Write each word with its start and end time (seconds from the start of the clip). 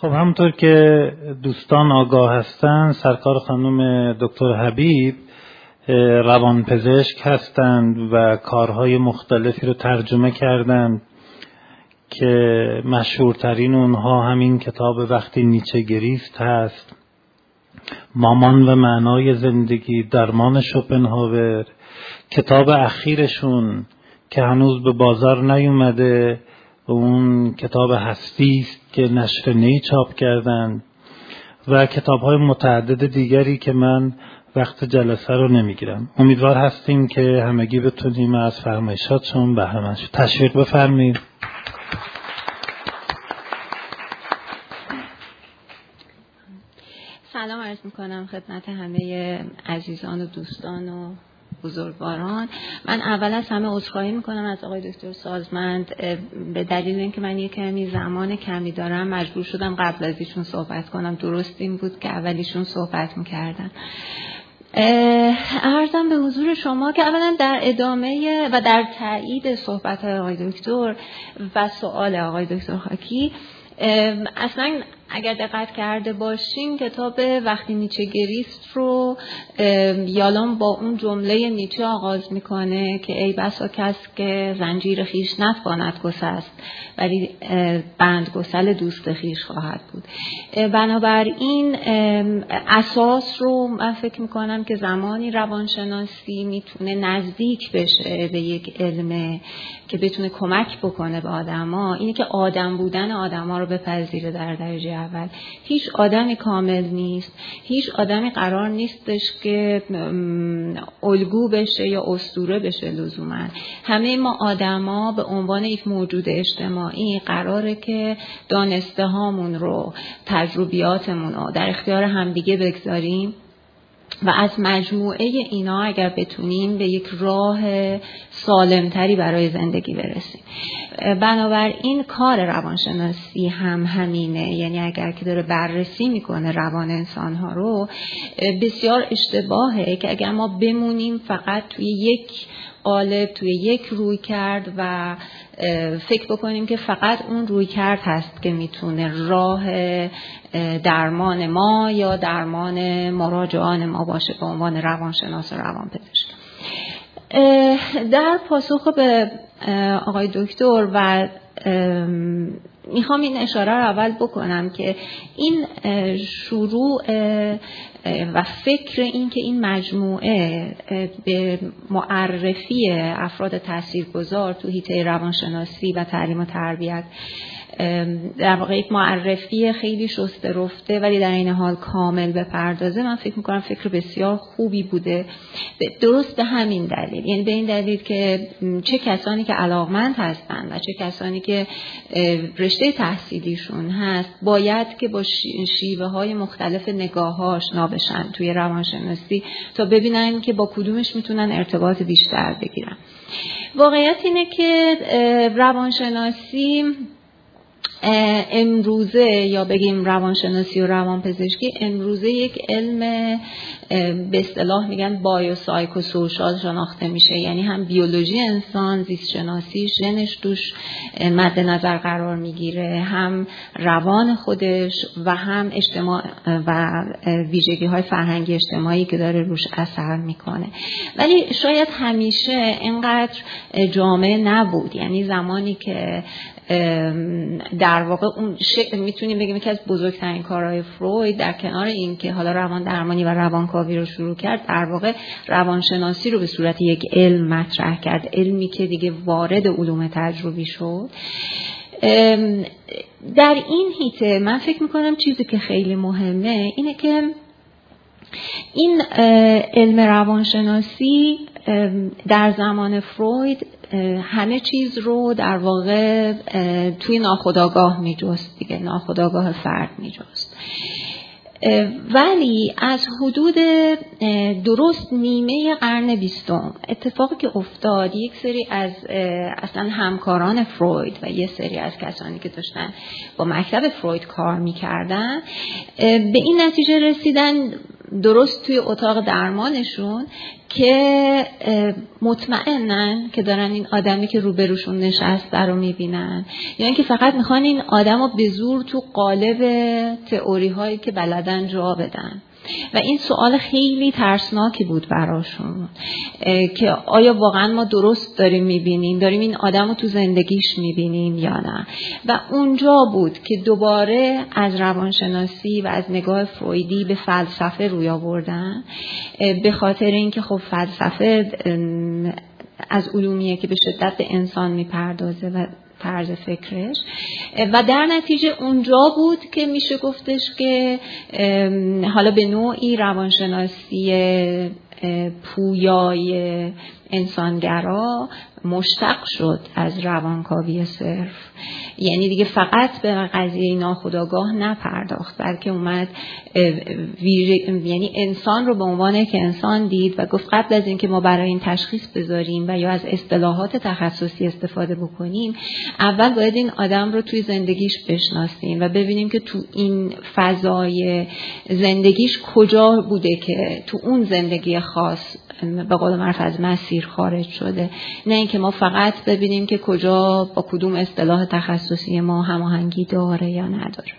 خب 0.00 0.08
همونطور 0.12 0.50
که 0.50 1.12
دوستان 1.42 1.92
آگاه 1.92 2.32
هستند 2.32 2.92
سرکار 2.92 3.38
خانم 3.38 4.12
دکتر 4.12 4.52
حبیب 4.52 5.14
روانپزشک 6.24 7.16
هستند 7.22 8.12
و 8.12 8.36
کارهای 8.36 8.98
مختلفی 8.98 9.66
رو 9.66 9.74
ترجمه 9.74 10.30
کردند 10.30 11.02
که 12.10 12.82
مشهورترین 12.84 13.74
اونها 13.74 14.22
همین 14.22 14.58
کتاب 14.58 14.96
وقتی 15.10 15.42
نیچه 15.42 15.80
گریست 15.80 16.40
هست. 16.40 16.96
مامان 18.14 18.68
و 18.68 18.74
معنای 18.74 19.34
زندگی 19.34 20.02
درمان 20.02 20.60
شوپنهاور 20.60 21.66
کتاب 22.30 22.68
اخیرشون 22.68 23.86
که 24.30 24.42
هنوز 24.42 24.82
به 24.82 24.92
بازار 24.92 25.42
نیومده. 25.52 26.40
اون 26.92 27.54
کتاب 27.54 27.90
هستی 27.90 28.58
است 28.60 28.92
که 28.92 29.02
نشر 29.02 29.52
نی 29.52 29.80
چاپ 29.80 30.14
کردند 30.14 30.82
و 31.68 31.86
کتاب 31.86 32.20
های 32.20 32.36
متعدد 32.36 33.06
دیگری 33.06 33.58
که 33.58 33.72
من 33.72 34.12
وقت 34.56 34.84
جلسه 34.84 35.32
رو 35.32 35.48
نمی‌گیرم. 35.48 36.10
امیدوار 36.18 36.56
هستیم 36.56 37.06
که 37.06 37.42
همگی 37.46 37.80
بتونیم 37.80 38.34
از 38.34 38.60
فرمایشاتشون 38.60 39.54
به 39.54 39.66
همش 39.66 40.08
تشویق 40.12 40.58
بفرمایید. 40.58 41.20
سلام 47.32 47.60
عرض 47.60 47.78
می‌کنم 47.84 48.26
خدمت 48.26 48.68
همه 48.68 49.44
عزیزان 49.66 50.20
و 50.20 50.26
دوستان 50.26 50.88
و 50.88 51.14
بزرگواران. 51.64 52.48
من 52.84 53.00
اول 53.00 53.34
از 53.34 53.48
همه 53.48 53.68
عذرخواهی 53.68 54.12
می‌کنم 54.12 54.44
از 54.44 54.64
آقای 54.64 54.90
دکتر 54.90 55.12
سازمند 55.12 55.96
به 56.54 56.64
دلیل 56.64 56.98
اینکه 56.98 57.20
من 57.20 57.38
یک 57.38 57.54
کمی 57.54 57.86
زمان 57.86 58.36
کمی 58.36 58.72
دارم 58.72 59.08
مجبور 59.08 59.44
شدم 59.44 59.74
قبل 59.74 60.04
از 60.04 60.14
ایشون 60.18 60.42
صحبت 60.42 60.90
کنم. 60.90 61.14
درست 61.14 61.54
این 61.58 61.76
بود 61.76 62.00
که 62.00 62.08
اولیشون 62.08 62.64
صحبت 62.64 63.18
می‌کردن. 63.18 63.70
ارزم 65.62 66.08
به 66.08 66.16
حضور 66.16 66.54
شما 66.54 66.92
که 66.92 67.02
اولا 67.02 67.36
در 67.38 67.58
ادامه 67.62 68.48
و 68.52 68.60
در 68.60 68.84
تایید 68.98 69.54
صحبت 69.54 70.04
آقای 70.04 70.50
دکتر 70.50 70.96
و 71.54 71.68
سوال 71.68 72.16
آقای 72.16 72.46
دکتر 72.46 72.76
خاکی 72.76 73.32
اصلا 74.36 74.80
اگر 75.10 75.34
دقت 75.34 75.72
کرده 75.72 76.12
باشین 76.12 76.78
کتاب 76.78 77.20
وقتی 77.44 77.74
نیچه 77.74 78.04
گریست 78.04 78.68
رو 78.74 79.16
یالام 80.06 80.58
با 80.58 80.78
اون 80.80 80.96
جمله 80.96 81.50
نیچه 81.50 81.86
آغاز 81.86 82.32
می‌کنه 82.32 82.98
که 82.98 83.24
ای 83.24 83.32
بسا 83.32 83.68
کس 83.68 83.96
که 84.16 84.56
زنجیر 84.58 85.04
خیش 85.04 85.40
نتواند 85.40 86.00
گسست 86.04 86.52
ولی 86.98 87.30
بند 87.98 88.30
گسل 88.34 88.72
دوست 88.72 89.12
خیش 89.12 89.44
خواهد 89.44 89.80
بود. 89.92 90.04
بنابراین 90.72 91.76
اساس 92.68 93.42
رو 93.42 93.68
من 93.68 93.94
فکر 93.94 94.20
می‌کنم 94.20 94.64
که 94.64 94.76
زمانی 94.76 95.30
روانشناسی 95.30 96.44
می‌تونه 96.44 96.94
نزدیک 96.94 97.72
بشه 97.72 98.28
به 98.32 98.40
یک 98.40 98.80
علم 98.80 99.40
که 99.88 99.98
بتونه 99.98 100.28
کمک 100.28 100.78
بکنه 100.78 101.20
به 101.20 101.28
آدما 101.28 101.94
اینه 101.94 102.12
که 102.12 102.24
آدم 102.24 102.76
بودن 102.76 103.12
آدما 103.12 103.58
رو 103.58 103.66
بپذیره 103.66 104.30
در 104.30 104.54
درجه 104.54 104.97
اول. 104.98 105.28
هیچ 105.64 105.88
آدمی 105.94 106.36
کامل 106.36 106.84
نیست. 106.84 107.32
هیچ 107.62 107.90
آدمی 107.90 108.30
قرار 108.30 108.68
نیستش 108.68 109.32
که 109.42 109.82
الگو 111.02 111.48
بشه 111.48 111.88
یا 111.88 112.04
استوره 112.06 112.58
بشه 112.58 112.90
لزوما. 112.90 113.48
همه 113.84 114.16
ما 114.16 114.36
آدما 114.40 115.12
به 115.12 115.22
عنوان 115.22 115.64
یک 115.64 115.88
موجود 115.88 116.24
اجتماعی 116.28 117.20
قراره 117.26 117.74
که 117.74 118.16
دانسته 118.48 119.06
هامون 119.06 119.54
رو 119.54 119.94
تجربیاتمون 120.26 121.34
رو 121.34 121.50
در 121.54 121.68
اختیار 121.68 122.02
همدیگه 122.02 122.56
بگذاریم. 122.56 123.34
و 124.22 124.30
از 124.30 124.50
مجموعه 124.58 125.24
اینا 125.24 125.82
اگر 125.82 126.08
بتونیم 126.08 126.78
به 126.78 126.88
یک 126.88 127.06
راه 127.20 127.60
سالمتری 128.30 129.16
برای 129.16 129.48
زندگی 129.48 129.94
برسیم. 129.94 130.40
بنابراین 131.20 132.02
کار 132.02 132.44
روانشناسی 132.44 133.48
هم 133.48 133.86
همینه. 133.86 134.54
یعنی 134.54 134.80
اگر 134.80 135.12
که 135.12 135.24
داره 135.24 135.42
بررسی 135.42 136.08
می‌کنه 136.08 136.52
روان 136.52 136.90
انسان 136.90 137.34
ها 137.34 137.52
رو 137.52 137.88
بسیار 138.62 139.06
اشتباهه 139.10 139.96
که 139.96 140.10
اگر 140.10 140.32
ما 140.32 140.48
بمونیم 140.48 141.18
فقط 141.18 141.62
توی 141.68 141.86
یک 141.86 142.46
قالب 142.84 143.34
توی 143.34 143.54
یک 143.54 143.86
روی 143.86 144.16
کرد 144.16 144.72
و 144.76 145.16
فکر 145.98 146.26
بکنیم 146.30 146.66
که 146.66 146.76
فقط 146.76 147.18
اون 147.28 147.46
روی 147.46 147.66
کرد 147.66 148.00
هست 148.02 148.42
که 148.42 148.52
می‌تونه 148.52 149.28
راه 149.28 149.64
درمان 150.78 151.46
ما 151.46 151.90
یا 151.90 152.16
درمان 152.16 153.10
مراجعان 153.10 153.86
ما 153.86 154.04
باشه 154.04 154.34
به 154.40 154.46
عنوان 154.46 154.76
روانشناس 154.76 155.52
و 155.52 155.56
روانپزشک. 155.56 156.27
در 158.10 158.38
پاسخ 158.48 158.88
به 158.96 159.30
آقای 160.06 160.28
دکتر 160.34 160.88
و 160.92 161.28
می‌خوام 162.92 163.20
این 163.20 163.36
اشاره 163.36 163.72
رو 163.72 163.84
اول 163.84 164.12
بکنم 164.12 164.70
که 164.70 164.96
این 165.36 165.66
شروع 166.16 167.02
و 168.34 168.42
فکر 168.42 169.02
این 169.02 169.30
که 169.30 169.40
این 169.40 169.60
مجموعه 169.60 170.74
به 171.24 171.58
معرفی 171.90 172.90
افراد 172.92 173.58
تاثیرگذار 173.58 174.52
تو 174.52 174.68
حیطه 174.68 175.02
روانشناسی 175.02 175.92
و 175.92 176.04
تعلیم 176.04 176.40
و 176.40 176.44
تربیت 176.44 177.04
در 178.38 178.56
واقع 178.56 178.78
یک 178.78 178.92
معرفی 178.92 179.72
خیلی 179.72 180.08
شسته 180.08 180.52
رفته 180.52 181.00
ولی 181.00 181.18
در 181.20 181.30
این 181.30 181.48
حال 181.48 181.74
کامل 181.74 182.32
بپردازه. 182.32 183.02
من 183.02 183.16
فکر 183.16 183.36
می‌کنم 183.36 183.60
فکر 183.60 183.88
بسیار 183.88 184.36
خوبی 184.36 184.82
بوده. 184.82 185.24
درست 186.00 186.36
به 186.36 186.44
همین 186.44 186.86
دلیل. 186.86 187.26
یعنی 187.26 187.42
به 187.42 187.50
این 187.50 187.66
دلیل 187.66 187.96
که 187.96 188.48
چه 188.82 188.98
کسانی 188.98 189.44
که 189.44 189.52
علاقمند 189.52 190.14
هستند 190.18 190.72
و 190.72 190.78
چه 190.78 190.92
کسانی 190.92 191.40
که 191.40 191.66
رشته 192.58 192.92
تحصیلیشون 192.92 193.90
هست 193.90 194.30
باید 194.42 194.98
که 194.98 195.08
با 195.08 195.22
شیوه 195.78 196.06
های 196.06 196.34
مختلف 196.34 196.88
نگاه 196.88 197.42
آشنا 197.42 197.86
بشن 197.86 198.30
توی 198.32 198.52
روانشناسی 198.52 199.42
تا 199.74 199.84
ببینن 199.84 200.40
که 200.40 200.52
با 200.52 200.70
کدومش 200.74 201.16
می‌تونن 201.16 201.52
ارتباط 201.52 202.02
بیشتر 202.02 202.56
بگیرن. 202.62 202.96
واقعیت 203.76 204.16
اینه 204.24 204.46
که 204.46 204.98
روانشناسی 205.56 206.84
امروزه 208.02 209.30
یا 209.30 209.64
بگیم 209.64 210.04
روانشناسی 210.04 210.80
و 210.80 210.86
روانپزشکی 210.86 211.72
امروزه 211.80 212.30
یک 212.30 212.58
علم 212.68 213.00
به 214.30 214.38
اصطلاح 214.38 214.88
میگن 214.88 215.22
بایو 215.22 215.54
سایکو 215.54 216.00
سوشال 216.00 216.58
شناخته 216.58 217.08
میشه. 217.08 217.38
یعنی 217.38 217.62
هم 217.62 217.84
بیولوژی 217.84 218.40
انسان 218.40 219.02
زیست 219.02 219.30
شناسی 219.30 219.88
ژنش 219.88 220.36
توش 220.36 220.74
مد 221.20 221.60
نظر 221.60 221.96
قرار 221.96 222.36
می‌گیره. 222.36 223.00
هم 223.00 223.46
روان 223.76 224.34
خودش 224.34 225.06
و 225.24 225.34
هم 225.36 225.70
اجتماع 225.74 226.22
و 226.46 226.86
ویژگی 227.50 227.86
های 227.86 228.02
فرهنگی 228.02 228.54
اجتماعی 228.54 229.04
که 229.04 229.18
داره 229.18 229.42
روش 229.42 229.68
اثر 229.72 230.16
می‌کنه. 230.16 230.66
ولی 231.16 231.54
شاید 231.54 231.88
همیشه 231.90 232.76
اینقدر 232.80 233.38
جامعه 233.90 234.36
نبود. 234.36 234.96
یعنی 234.96 235.24
زمانی 235.24 235.74
که 235.74 236.24
در 237.78 238.02
واقع 238.02 238.26
اون 238.36 238.56
می‌تونیم 238.92 239.38
بگیم 239.38 239.58
که 239.58 239.70
از 239.70 239.80
بزرگترین 239.88 240.42
کارهای 240.42 240.82
فروید 240.82 241.36
در 241.36 241.52
کنار 241.52 241.86
این 241.86 242.16
که 242.16 242.32
حالا 242.32 242.52
روان 242.52 242.82
درمانی 242.82 243.24
و 243.24 243.28
روانکاوی 243.28 243.96
رو 243.96 244.04
شروع 244.04 244.34
کرد 244.34 244.66
در 244.66 244.84
واقع 244.84 245.12
روانشناسی 245.48 246.30
رو 246.30 246.38
به 246.38 246.46
صورت 246.46 246.82
یک 246.82 247.02
علم 247.12 247.48
مطرح 247.48 248.00
کرد. 248.00 248.28
علمی 248.32 248.68
که 248.68 248.86
دیگه 248.86 249.12
وارد 249.24 249.66
علوم 249.66 250.08
تجربی 250.08 250.66
شد. 250.66 251.10
در 253.36 253.56
این 253.68 253.92
هیته 253.98 254.38
من 254.38 254.58
فکر 254.58 254.82
می‌کنم 254.82 255.16
چیزی 255.16 255.44
که 255.44 255.58
خیلی 255.58 255.94
مهمه 255.94 256.72
اینه 256.76 256.94
که 256.94 257.22
این 258.74 259.02
علم 259.74 260.00
روانشناسی 260.00 261.38
در 262.28 262.50
زمان 262.50 263.00
فروید 263.00 263.66
همه 264.22 264.60
چیز 264.60 264.98
رو 264.98 265.34
در 265.34 265.58
واقع 265.58 266.32
توی 267.00 267.18
ناخداگاه 267.18 268.00
میجست 268.00 268.58
دیگه 268.58 268.78
ناخداگاه 268.78 269.52
فرد 269.52 269.90
میجست. 269.98 270.56
ولی 272.14 272.74
از 272.78 273.06
حدود 273.22 273.54
درست 274.64 275.12
نیمه 275.12 275.74
قرن 275.74 276.14
بیستم 276.14 276.74
اتفاقی 276.88 277.36
که 277.36 277.56
افتاد 277.56 278.16
یک 278.16 278.34
سری 278.34 278.66
از 278.70 278.92
اصلا 279.62 279.82
همکاران 279.82 280.64
فروید 280.64 281.16
و 281.22 281.30
یه 281.30 281.46
سری 281.46 281.78
از 281.78 281.92
کسانی 281.96 282.38
که 282.38 282.48
داشتن 282.48 282.92
با 283.36 283.44
مکتب 283.44 283.88
فروید 283.88 284.26
کار 284.26 284.58
می‌کردن 284.58 285.40
به 285.98 286.38
این 286.44 286.60
نتیجه 286.60 286.98
رسیدن 286.98 287.70
درست 288.22 288.62
توی 288.62 288.78
اتاق 288.78 289.20
درمانشون 289.24 290.26
که 290.68 291.46
مطمئنن 292.22 293.30
که 293.32 293.42
دارن 293.42 293.70
این 293.70 293.86
آدمی 293.92 294.26
که 294.26 294.40
روبروشون 294.40 294.98
نشسته 294.98 295.58
رو 295.58 295.76
می‌بینن. 295.76 296.46
یعنی 296.78 296.94
که 296.94 297.02
فقط 297.02 297.34
می‌خوان 297.34 297.62
این 297.62 297.80
آدم 297.80 298.22
رو 298.22 298.28
به 298.28 298.48
زور 298.48 298.82
تو 298.82 299.02
قالب 299.12 299.58
تئوری 300.30 300.68
هایی 300.68 300.98
که 300.98 301.12
بلدن 301.12 301.66
جا 301.66 301.94
بدن. 301.94 302.42
و 302.94 302.98
این 302.98 303.18
سوال 303.18 303.58
خیلی 303.58 304.12
ترسناکی 304.12 304.84
بود 304.84 305.06
براشون 305.10 305.88
که 306.76 306.90
آیا 307.06 307.34
واقعا 307.34 307.74
ما 307.74 307.84
درست 307.84 308.38
داریم 308.38 308.64
می‌بینیم؟ 308.64 309.18
داریم 309.18 309.40
این 309.40 309.56
آدم 309.56 309.88
رو 309.88 309.94
تو 309.94 310.06
زندگیش 310.06 310.78
می‌بینیم 310.78 311.38
یا 311.38 311.60
نه؟ 311.60 311.86
و 312.26 312.40
اونجا 312.50 312.96
بود 313.12 313.38
که 313.38 313.56
دوباره 313.64 314.44
از 314.52 314.80
روانشناسی 314.80 315.80
و 315.80 315.86
از 315.86 316.04
نگاه 316.10 316.44
فرویدی 316.44 317.04
به 317.04 317.14
فلسفه 317.14 317.88
روی 317.88 318.08
آوردن 318.08 318.84
به 319.62 319.72
خاطر 319.72 320.06
اینکه 320.06 320.40
خب 320.40 320.60
فلسفه 320.70 321.52
از 322.90 323.08
علومیه 323.14 323.56
که 323.56 323.66
به 323.66 323.74
شدت 323.84 324.16
به 324.16 324.26
انسان 324.30 324.70
می‌پردازه 324.70 325.48
و 325.48 325.66
طرز 326.00 326.30
فکرش. 326.30 326.96
و 327.72 327.82
در 327.82 328.06
نتیجه 328.06 328.54
اونجا 328.60 329.12
بود 329.16 329.38
که 329.52 329.66
میشه 329.66 329.96
گفتش 329.96 330.40
که 330.58 330.98
حالا 332.14 332.30
به 332.30 332.44
نوعی 332.44 332.96
روانشناسی 332.96 334.12
پویای 335.42 336.72
انسانگرا 337.10 338.28
مشتق 338.64 339.24
شد 339.24 339.60
از 339.74 339.98
روانکاوی 340.04 340.84
صرف. 340.84 341.48
یعنی 341.98 342.28
دیگه 342.28 342.44
فقط 342.44 343.02
به 343.02 343.30
قضیه 343.34 343.78
ناخداگاه 343.78 344.52
نپرداخت 344.52 345.42
بلکه 345.42 345.70
اومد 345.70 346.08
یعنی 347.84 348.12
انسان 348.14 348.66
رو 348.66 348.74
به 348.74 348.84
عنوان 348.84 349.24
که 349.24 349.38
انسان 349.38 349.88
دید 349.88 350.14
و 350.18 350.26
گفت 350.26 350.48
قبل 350.52 350.74
از 350.74 350.86
اینکه 350.86 351.08
ما 351.08 351.20
برای 351.20 351.48
این 351.48 351.60
تشخیص 351.60 352.06
بذاریم 352.06 352.64
و 352.68 352.78
یا 352.78 352.90
از 352.90 353.04
اصطلاحات 353.04 353.76
تخصصی 353.76 354.46
استفاده 354.46 354.94
بکنیم 354.94 355.54
اول 356.00 356.34
باید 356.34 356.56
این 356.56 356.70
آدم 356.70 357.12
رو 357.12 357.22
توی 357.22 357.42
زندگیش 357.42 358.04
بشناسیم 358.08 358.80
و 358.80 358.88
ببینیم 358.88 359.28
که 359.28 359.40
تو 359.40 359.58
این 359.74 360.12
فضای 360.34 361.26
زندگیش 361.70 362.38
کجا 362.54 363.04
بوده 363.08 363.36
که 363.36 363.82
تو 363.86 363.98
اون 364.02 364.24
زندگی 364.24 364.80
خاص 364.80 365.36
به 365.62 365.96
قول 365.96 366.16
معروف 366.16 366.40
از 366.40 366.60
مسیر 366.60 367.06
خارج 367.06 367.48
شده. 367.48 367.90
نه 368.26 368.34
اینکه 368.34 368.58
ما 368.58 368.70
فقط 368.70 369.24
ببینیم 369.24 369.66
که 369.66 369.78
کجا 369.78 370.44
با 370.54 370.62
کدوم 370.62 370.94
اصطلاح 370.94 371.44
تخصصی 371.44 372.20
ما 372.20 372.42
هماهنگی 372.42 373.04
داره 373.04 373.50
یا 373.50 373.68
نداره. 373.68 374.12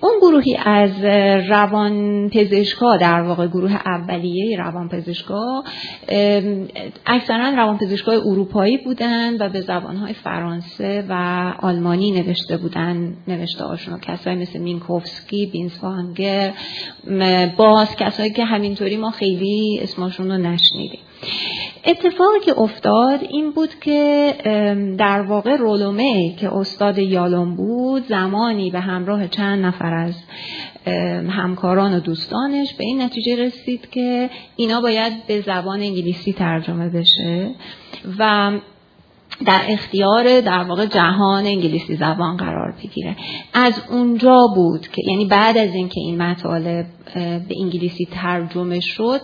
اون 0.00 0.12
گروهی 0.20 0.56
از 0.64 1.04
روان 1.50 2.28
پزشکا 2.30 2.96
در 2.96 3.22
واقع 3.22 3.46
گروه 3.46 3.74
اولیه 3.86 4.56
روان 4.58 4.88
پزشکا 4.88 5.64
اکثرا 7.06 7.48
روان 7.48 7.78
پزشکای 7.78 8.16
اروپایی 8.16 8.78
بودن 8.78 9.42
و 9.42 9.48
به 9.48 9.60
زبانهای 9.60 10.12
فرانسه 10.12 11.04
و 11.08 11.12
آلمانی 11.58 12.10
نوشته 12.10 12.56
بودن 12.56 13.16
نوشته 13.28 13.64
هاشون 13.64 14.00
کسایی 14.00 14.36
مثل 14.36 14.58
مینکوفسکی 14.58 15.46
بینسوانگر 15.46 16.52
باز 17.56 17.96
کسایی 17.96 18.30
که 18.30 18.44
همینطوری 18.44 18.96
ما 18.96 19.10
خیلی 19.10 19.80
اسمشون 19.82 20.30
رو 20.30 20.38
نشنیدیم. 20.38 21.03
اتفاقی 21.84 22.40
که 22.44 22.58
افتاد 22.58 23.20
این 23.30 23.50
بود 23.50 23.80
که 23.80 24.34
در 24.98 25.22
واقع 25.22 25.56
رولومه 25.56 26.34
که 26.36 26.54
استاد 26.54 26.98
یالون 26.98 27.56
بود 27.56 28.06
زمانی 28.08 28.70
به 28.70 28.80
همراه 28.80 29.28
چند 29.28 29.64
نفر 29.64 29.94
از 29.94 30.14
همکاران 31.30 31.94
و 31.94 32.00
دوستانش 32.00 32.74
به 32.74 32.84
این 32.84 33.02
نتیجه 33.02 33.36
رسید 33.36 33.90
که 33.90 34.30
اینا 34.56 34.80
باید 34.80 35.26
به 35.26 35.40
زبان 35.40 35.80
انگلیسی 35.80 36.32
ترجمه 36.32 36.88
بشه 36.88 37.50
و 38.18 38.52
در 39.46 39.60
اختیار 39.68 40.40
در 40.40 40.64
واقع 40.64 40.86
جهان 40.86 41.46
انگلیسی 41.46 41.96
زبان 41.96 42.36
قرار 42.36 42.74
بگیره. 42.82 43.16
از 43.54 43.80
اونجا 43.90 44.46
بود 44.54 44.88
که 44.88 45.02
یعنی 45.06 45.24
بعد 45.24 45.58
از 45.58 45.74
اینکه 45.74 46.00
این 46.00 46.22
مطالب 46.22 46.86
به 47.48 47.54
انگلیسی 47.60 48.08
ترجمه 48.12 48.80
شد 48.80 49.20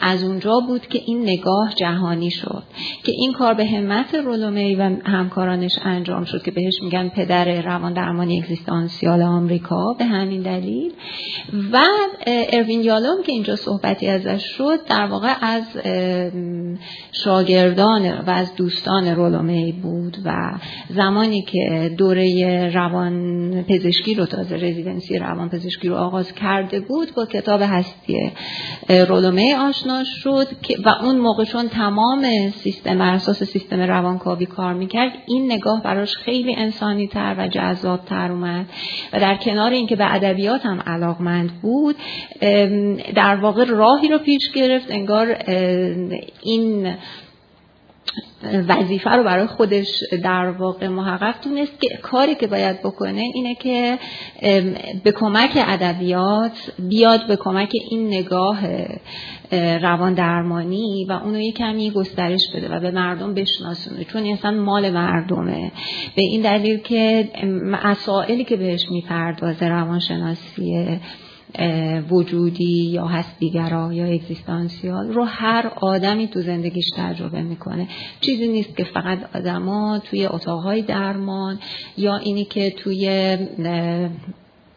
از 0.00 0.24
اونجا 0.24 0.60
بود 0.60 0.86
که 0.86 1.00
این 1.06 1.22
نگاه 1.22 1.74
جهانی 1.74 2.30
شد. 2.30 2.62
که 3.04 3.12
این 3.12 3.32
کار 3.32 3.54
به 3.54 3.66
همت 3.66 4.14
رولومی 4.14 4.74
و 4.74 4.82
همکارانش 5.04 5.78
انجام 5.84 6.24
شد 6.24 6.42
که 6.42 6.50
بهش 6.50 6.82
میگن 6.82 7.08
پدر 7.08 7.62
روان 7.62 7.92
درمانی 7.92 8.38
اگزیستانسیال 8.38 9.22
آمریکا 9.22 9.92
به 9.98 10.04
همین 10.04 10.42
دلیل. 10.42 10.92
و 11.72 11.78
اروین 12.26 12.80
یالوم 12.80 13.22
که 13.22 13.32
اینجا 13.32 13.56
صحبتی 13.56 14.06
ازش 14.06 14.44
شد 14.44 14.84
در 14.86 15.06
واقع 15.06 15.34
از 15.42 15.64
شاگردان 17.12 18.18
و 18.18 18.30
از 18.30 18.54
دوستان 18.54 19.08
رولومی 19.08 19.39
بود 19.82 20.16
و 20.24 20.58
زمانی 20.88 21.42
که 21.42 21.94
دوره 21.98 22.70
روان 22.74 23.64
پزشکی 23.68 24.14
رو 24.14 24.26
تازه 24.26 24.56
رزیدنسی 24.56 25.18
روان 25.18 25.48
پزشکی 25.48 25.88
رو 25.88 25.94
آغاز 25.96 26.32
کرده 26.34 26.80
بود 26.80 27.14
با 27.14 27.26
کتاب 27.26 27.60
هستی 27.62 28.32
رولومه 29.08 29.56
آشنا 29.56 30.04
شد 30.04 30.46
و 30.84 30.88
اون 30.88 31.18
موقع 31.18 31.44
چون 31.44 31.68
تمام 31.68 32.50
سیستم 32.50 33.00
اساس 33.00 33.42
سیستم 33.42 33.80
روانکاوی 33.80 34.46
کار 34.46 34.74
می‌کرد 34.74 35.12
این 35.26 35.52
نگاه 35.52 35.82
براش 35.82 36.16
خیلی 36.16 36.54
انسانی 36.54 37.06
تر 37.06 37.34
و 37.38 37.48
جذاب 37.48 38.04
تر 38.04 38.32
اومد 38.32 38.66
و 39.12 39.20
در 39.20 39.36
کنار 39.36 39.70
اینکه 39.70 39.96
به 39.96 40.14
ادبیات 40.14 40.66
هم 40.66 40.80
علاقمند 40.80 41.50
بود 41.62 41.96
در 43.14 43.36
واقع 43.36 43.64
راهی 43.64 44.08
رو 44.08 44.18
پیش 44.18 44.50
گرفت 44.54 44.90
انگار 44.90 45.36
این 46.42 46.94
وظیفه 48.68 49.10
رو 49.10 49.24
برای 49.24 49.46
خودش 49.46 50.04
در 50.22 50.50
واقع 50.50 50.88
محقق 50.88 51.40
تونست 51.40 51.80
که 51.80 51.88
کاری 52.02 52.34
که 52.34 52.46
باید 52.46 52.80
بکنه 52.80 53.20
اینه 53.34 53.54
که 53.54 53.98
به 55.04 55.12
کمک 55.12 55.50
ادبیات 55.56 56.72
بیاد 56.78 57.26
به 57.26 57.36
کمک 57.36 57.72
این 57.90 58.06
نگاه 58.06 58.58
روان 59.82 60.14
درمانی 60.14 61.06
و 61.08 61.12
اونو 61.12 61.40
یه 61.40 61.52
کمی 61.52 61.90
گسترش 61.90 62.40
بده 62.54 62.68
و 62.68 62.80
به 62.80 62.90
مردم 62.90 63.34
بشناسونه. 63.34 64.04
چون 64.04 64.26
اصلا 64.26 64.50
مال 64.50 64.90
مردمه. 64.90 65.72
به 66.16 66.22
این 66.22 66.42
دلیل 66.42 66.78
که 66.78 67.28
مسائلی 67.82 68.44
که 68.44 68.56
بهش 68.56 68.90
می‌پردازه 68.90 69.68
روانشناسی 69.68 71.00
وجودی 72.10 72.90
یا 72.92 73.06
هستیگرا 73.06 73.92
یا 73.92 74.04
اگزیستانسیال 74.04 75.12
رو 75.12 75.24
هر 75.24 75.72
آدمی 75.80 76.28
تو 76.28 76.40
زندگیش 76.40 76.84
تجربه 76.96 77.42
می‌کنه. 77.42 77.88
چیزی 78.20 78.48
نیست 78.48 78.76
که 78.76 78.84
فقط 78.84 79.36
آدما 79.36 79.98
توی 79.98 80.26
اتاقهای 80.26 80.82
درمان 80.82 81.58
یا 81.96 82.16
اینی 82.16 82.44
که 82.44 82.70
توی 82.70 83.36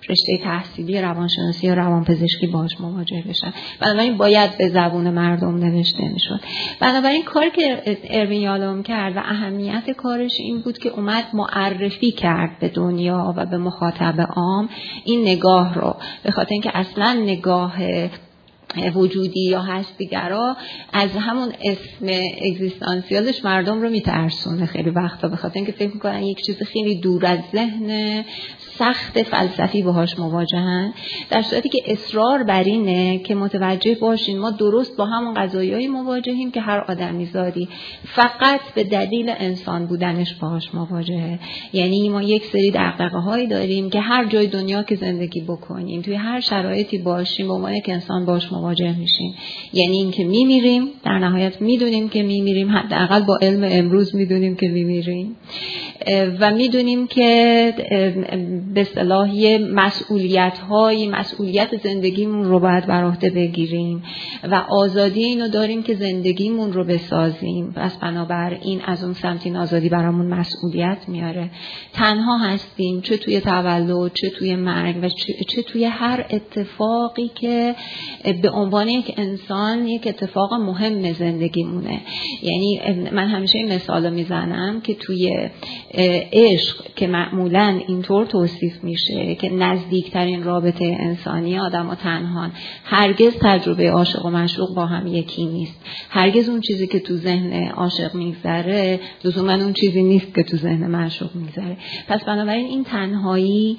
رشته 0.09 0.37
تحصیلی 0.43 1.01
روانشناسی 1.01 1.67
یا 1.67 1.73
روانپزشکی 1.73 2.47
باش 2.47 2.71
مواجه 2.79 3.23
بشن. 3.29 3.53
بنابراین 3.79 4.17
باید 4.17 4.57
به 4.57 4.69
زبون 4.69 5.09
مردم 5.09 5.55
نوشته 5.55 6.09
می‌شد. 6.13 6.39
بنابراین 6.79 7.23
کاری 7.23 7.51
که 7.51 7.97
اروین 8.09 8.41
یالوم 8.41 8.83
کرد 8.83 9.17
و 9.17 9.19
اهمیت 9.19 9.91
کارش 9.91 10.31
این 10.39 10.61
بود 10.61 10.77
که 10.77 10.89
اومد 10.89 11.23
معرفی 11.33 12.11
کرد 12.11 12.59
به 12.59 12.69
دنیا 12.69 13.33
و 13.37 13.45
به 13.45 13.57
مخاطب 13.57 14.27
عام 14.35 14.69
این 15.05 15.21
نگاه 15.21 15.73
رو. 15.73 15.95
به 16.23 16.31
خاطر 16.31 16.51
اینکه 16.51 16.71
اصلا 16.73 17.13
نگاه 17.13 17.73
وجودی 18.95 19.49
یا 19.49 19.61
هستیگرا 19.61 20.57
از 20.93 21.09
همون 21.11 21.51
اسم 21.61 22.29
اگزیستانسیالش 22.51 23.45
مردم 23.45 23.81
رو 23.81 23.89
میترسونه 23.89 24.65
خیلی 24.65 24.89
وقتا. 24.89 25.27
به 25.27 25.35
خاطر 25.35 25.55
اینکه 25.55 25.71
فکر 25.71 25.93
می‌کنن 25.93 26.23
یک 26.23 26.41
چیز 26.45 26.63
خیلی 26.63 26.95
دور 26.95 27.25
از 27.25 27.39
ذهن 27.51 28.23
سخت 28.79 29.23
فلسفی 29.23 29.81
باهاش 29.81 30.19
مواجهن 30.19 30.93
در 31.29 31.41
صورتی 31.41 31.69
که 31.69 31.79
اصرار 31.87 32.43
بر 32.43 32.63
اینه 32.63 33.19
که 33.19 33.35
متوجه 33.35 33.95
باشین 33.95 34.39
ما 34.39 34.51
درست 34.51 34.97
با 34.97 35.05
همون 35.05 35.33
قضایایی 35.33 35.87
مواجهیم 35.87 36.51
که 36.51 36.61
هر 36.61 36.79
آدمی 36.79 37.25
زادی. 37.25 37.69
فقط 38.03 38.59
به 38.75 38.83
دلیل 38.83 39.33
انسان 39.37 39.85
بودنش 39.85 40.33
باهاش 40.33 40.73
مواجهه. 40.73 41.39
یعنی 41.73 42.09
ما 42.09 42.21
یک 42.21 42.45
سری 42.45 42.71
دقدقه 42.71 43.17
هایی 43.17 43.47
داریم 43.47 43.89
که 43.89 43.99
هر 43.99 44.25
جای 44.25 44.47
دنیا 44.47 44.83
که 44.83 44.95
زندگی 44.95 45.41
بکنیم 45.41 46.01
توی 46.01 46.13
هر 46.13 46.39
شرایطی 46.39 46.97
باشیم 46.97 47.47
به 47.47 47.53
عنوان 47.53 47.79
که 47.79 47.93
انسان 47.93 48.25
باش 48.25 48.51
مواجه 48.51 48.99
میشیم. 48.99 49.33
یعنی 49.73 49.97
اینکه 49.97 50.23
میمیریم 50.23 50.87
در 51.05 51.19
نهایت 51.19 51.61
می‌دونیم 51.61 52.09
که 52.09 52.23
میمیریم 52.23 52.71
حداقل 52.71 53.21
با 53.21 53.39
علم 53.41 53.67
امروز 53.71 54.15
می‌دونیم 54.15 54.55
که 54.55 54.67
میمیریم. 54.67 55.35
و 56.39 56.51
می‌دونیم 56.51 57.07
که 57.07 57.73
به 58.73 58.83
صلاح 58.83 59.57
مسئولیت 59.71 60.57
های 60.57 61.07
مسئولیت 61.07 61.83
زندگیمون 61.83 62.45
رو 62.45 62.59
باید 62.59 62.85
بر 62.85 63.03
عهده 63.03 63.29
بگیریم 63.29 64.03
و 64.43 64.55
آزادی 64.55 65.23
اینو 65.23 65.47
داریم 65.47 65.83
که 65.83 65.95
زندگیمون 65.95 66.73
رو 66.73 66.83
بسازیم. 66.83 67.73
پس 67.75 67.97
بنابراین 67.97 68.81
از 68.85 69.03
اون 69.03 69.13
سمت 69.13 69.45
این 69.45 69.57
آزادی 69.57 69.89
برامون 69.89 70.27
مسئولیت 70.27 70.97
میاره. 71.07 71.49
تنها 71.93 72.37
هستیم 72.37 73.01
چه 73.01 73.17
توی 73.17 73.39
تولد 73.39 74.11
چه 74.13 74.29
توی 74.29 74.55
مرگ 74.55 74.95
و 75.01 75.09
چه 75.47 75.61
توی 75.61 75.85
هر 75.85 76.25
اتفاقی 76.29 77.31
که 77.35 77.75
به 78.41 78.49
عنوان 78.49 78.87
یک 78.87 79.13
انسان 79.17 79.87
یک 79.87 80.07
اتفاق 80.07 80.53
مهم 80.53 81.13
زندگیمونه. 81.13 82.01
یعنی 82.43 82.79
من 83.11 83.27
همیشه 83.27 83.57
این 83.57 83.73
مثال 83.73 84.13
می‌زنم 84.13 84.81
که 84.81 84.93
توی 84.93 85.49
عشق 86.33 86.85
که 86.95 87.07
معمولا 87.07 87.79
اینطور 87.87 88.25
توصیف 88.25 88.52
میشه 88.83 89.35
که 89.35 89.49
نزدیکترین 89.49 90.43
رابطه 90.43 90.97
انسانی 90.99 91.59
آدم 91.59 91.89
و 91.89 91.95
تنهان. 91.95 92.51
هرگز 92.83 93.33
تجربه 93.41 93.91
عاشق 93.91 94.25
و 94.25 94.29
مشروق 94.29 94.75
با 94.75 94.85
هم 94.85 95.07
یکی 95.07 95.45
نیست. 95.45 95.79
هرگز 96.09 96.49
اون 96.49 96.61
چیزی 96.61 96.87
که 96.87 96.99
تو 96.99 97.15
ذهن 97.15 97.67
عاشق 97.67 98.15
میگذره 98.15 98.99
لزوما 99.25 99.53
اون 99.53 99.73
چیزی 99.73 100.03
نیست 100.03 100.35
که 100.35 100.43
تو 100.43 100.57
ذهن 100.57 100.95
مشروق 100.95 101.35
میگذره. 101.35 101.77
پس 102.07 102.23
بنابراین 102.23 102.65
این 102.65 102.83
تنهایی 102.83 103.77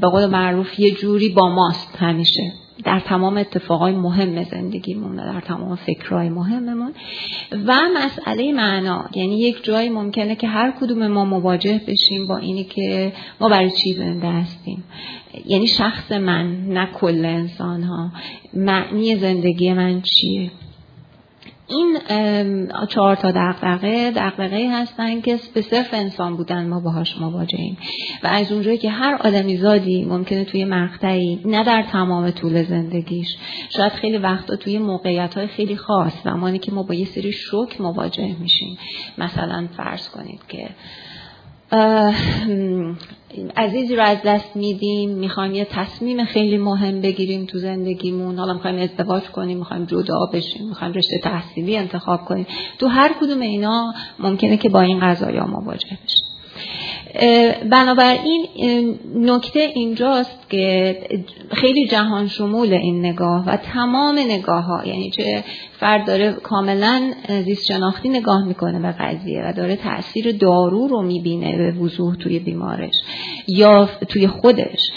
به 0.00 0.08
قول 0.12 0.26
معروف 0.26 0.80
یه 0.80 0.90
جوری 0.90 1.28
با 1.28 1.48
ماست 1.48 1.96
همیشه. 1.98 2.52
در 2.84 3.00
تمام 3.00 3.36
اتفاقای 3.36 3.92
مهم 3.92 4.44
زندگیمون 4.44 5.16
در 5.16 5.40
تمام 5.40 5.76
فکرهای 5.76 6.28
مهممون. 6.28 6.92
و 7.66 7.74
مسئله 7.96 8.52
معنا 8.52 9.04
یعنی 9.14 9.38
یک 9.38 9.64
جایی 9.64 9.88
ممکنه 9.88 10.36
که 10.36 10.48
هر 10.48 10.70
کدوم 10.80 11.06
ما 11.06 11.24
مواجه 11.24 11.80
بشیم 11.86 12.26
با 12.26 12.36
اینی 12.36 12.64
که 12.64 13.12
ما 13.40 13.48
برای 13.48 13.70
چی 13.70 13.92
زنده 13.92 14.28
هستیم. 14.28 14.84
یعنی 15.46 15.66
شخص 15.66 16.12
من 16.12 16.66
نه 16.68 16.86
کل 16.86 17.24
انسان 17.24 17.82
ها 17.82 18.10
معنی 18.54 19.16
زندگی 19.16 19.72
من 19.72 20.02
چیه؟ 20.02 20.50
این 21.70 21.98
چهار 22.88 23.16
تا 23.16 23.30
دقدقه 23.30 24.10
دقدقه 24.10 24.68
هستن 24.72 25.20
که 25.20 25.38
به 25.54 25.60
صرف 25.60 25.94
انسان 25.94 26.36
بودن 26.36 26.68
ما 26.68 26.80
باهاش 26.80 27.16
مواجهیم. 27.18 27.78
و 28.22 28.26
از 28.26 28.52
اونجایی 28.52 28.78
که 28.78 28.90
هر 28.90 29.14
آدمی 29.14 29.56
زادی 29.56 30.04
ممکنه 30.04 30.44
توی 30.44 30.64
مقطعی 30.64 31.40
نه 31.44 31.64
در 31.64 31.82
تمام 31.82 32.30
طول 32.30 32.62
زندگیش. 32.62 33.36
شاید 33.76 33.92
خیلی 33.92 34.18
وقتا 34.18 34.56
توی 34.56 34.78
موقعیت 34.78 35.34
های 35.34 35.46
خیلی 35.46 35.76
خاص 35.76 36.12
زمانی 36.24 36.58
که 36.58 36.72
ما 36.72 36.82
با 36.82 36.94
یه 36.94 37.04
سری 37.06 37.32
شوک 37.32 37.80
مواجه 37.80 38.36
میشیم. 38.40 38.78
مثلا 39.18 39.68
فرض 39.76 40.08
کنید 40.08 40.40
که 40.48 40.68
عزیزی 43.56 43.96
رو 43.96 44.02
از 44.02 44.18
دست 44.24 44.56
میدیم. 44.56 45.10
می‌خوایم 45.10 45.54
یه 45.54 45.64
تصمیم 45.64 46.24
خیلی 46.24 46.58
مهم 46.58 47.00
بگیریم 47.00 47.46
تو 47.46 47.58
زندگیمون. 47.58 48.38
حالا 48.38 48.52
می‌خوایم 48.52 48.78
ازدواج 48.78 49.22
کنیم 49.22 49.58
می‌خوایم 49.58 49.84
جدا 49.84 50.26
بشیم 50.32 50.68
می‌خوایم 50.68 50.92
رشته 50.92 51.18
تحصیلی 51.18 51.76
انتخاب 51.76 52.24
کنیم. 52.24 52.46
تو 52.78 52.86
هر 52.86 53.12
کدوم 53.20 53.40
اینا 53.40 53.94
ممکنه 54.18 54.56
که 54.56 54.68
با 54.68 54.80
این 54.80 55.00
قضايا 55.00 55.46
مواجه 55.46 55.98
بشیم. 56.04 56.29
بنابراین 57.70 58.46
نکته 59.14 59.60
اینجاست 59.60 60.50
که 60.50 60.96
خیلی 61.52 61.86
جهان 61.86 62.28
شمول 62.28 62.72
این 62.72 63.06
نگاه 63.06 63.44
و 63.46 63.56
تمام 63.56 64.18
نگاه 64.18 64.64
ها 64.64 64.86
یعنی 64.86 65.10
چه 65.10 65.44
فرد 65.80 66.06
داره 66.06 66.32
کاملا 66.32 67.12
زیست 67.44 67.64
شناختی 67.64 68.08
نگاه 68.08 68.44
می‌کنه 68.44 68.78
به 68.78 68.92
قضیه 68.92 69.42
و 69.46 69.52
داره 69.52 69.76
تاثیر 69.76 70.32
دارو 70.32 70.88
رو 70.88 71.02
می‌بینه 71.02 71.56
به 71.56 71.72
وضوح 71.72 72.14
توی 72.14 72.38
بیمارش 72.38 72.94
یا 73.48 73.88
توی 74.08 74.26
خودش. 74.26 74.90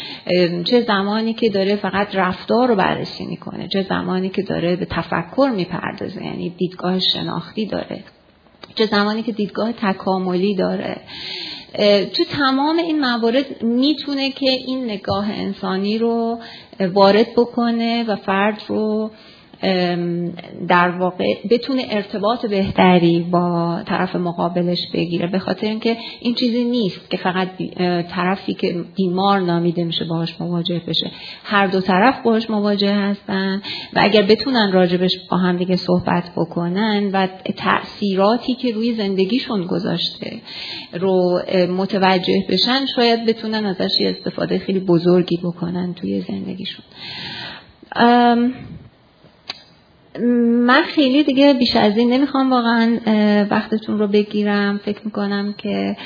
چه 0.63 0.82
زمانی 0.82 1.34
که 1.34 1.50
داره 1.50 1.75
فقط 1.75 2.15
رفتار 2.15 2.67
رو 2.67 2.75
بررسی 2.75 3.25
می‌کنه 3.25 3.67
چه 3.67 3.86
زمانی 3.89 4.29
که 4.29 4.41
داره 4.41 4.75
به 4.75 4.86
تفکر 4.86 5.51
می‌پردازه 5.55 6.25
یعنی 6.25 6.50
دیدگاه 6.50 7.00
شناختی 7.00 7.65
داره. 7.65 8.03
چه 8.75 8.86
زمانی 8.86 9.24
که 9.24 9.32
دیدگاه 9.32 9.72
تکاملی 9.72 10.55
داره. 10.55 10.98
تو 12.13 12.24
تمام 12.24 12.77
این 12.77 13.00
موارد 13.00 13.63
می‌تونه 13.63 14.32
که 14.32 14.50
این 14.50 14.84
نگاه 14.86 15.30
انسانی 15.32 15.98
رو 15.98 16.39
وارد 16.94 17.27
بکنه 17.36 18.03
و 18.08 18.15
فرد 18.15 18.62
رو 18.68 19.12
در 20.67 20.89
واقع 20.89 21.36
بتونه 21.50 21.86
ارتباط 21.89 22.46
بهتری 22.46 23.20
با 23.20 23.79
طرف 23.86 24.15
مقابلش 24.15 24.79
بگیره. 24.93 25.27
به 25.27 25.39
خاطر 25.39 25.67
اینکه 25.67 25.98
این 26.22 26.36
چیزی 26.36 26.63
نیست 26.63 27.10
که 27.10 27.17
فقط 27.17 27.48
طرفی 28.10 28.53
که 28.53 28.86
بیمار 28.96 29.39
نامیده 29.39 29.84
میشه 29.84 30.05
باهاش 30.05 30.41
مواجه 30.41 30.82
بشه. 30.88 31.12
هر 31.43 31.67
دو 31.67 31.82
طرف 31.82 32.22
باهاش 32.24 32.50
مواجه 32.50 32.93
هستن 32.93 33.62
و 33.93 34.00
اگر 34.03 34.22
بتونن 34.22 34.72
راجبش 34.72 35.12
با 35.32 35.38
هم 35.38 35.58
دیگه 35.58 35.75
صحبت 35.75 36.32
بکنن 36.38 37.10
و 37.13 37.27
تأثیراتی 37.55 38.53
که 38.53 38.72
روی 38.72 38.93
زندگیشون 38.93 39.65
گذاشته 39.65 40.41
رو 40.93 41.41
متوجه 41.77 42.46
بشن 42.50 42.86
شاید 42.96 43.25
بتونن 43.25 43.65
ازش 43.65 43.91
استفاده 44.01 44.60
خیلی 44.60 44.79
بزرگی 44.79 45.38
بکنن 45.38 45.93
توی 45.93 46.22
زندگیشون. 46.22 46.86
من 50.65 50.84
خیلی 50.84 51.24
دیگه 51.24 51.53
بیش 51.53 51.75
از 51.75 51.98
این 51.98 52.13
نمی‌خوام 52.13 52.51
واقعا 52.51 53.00
وقتتون 53.51 54.00
رو 54.00 54.08
بگیرم. 54.08 54.77
فکر 54.77 55.01
می‌کنم 55.05 55.53
که 55.53 55.98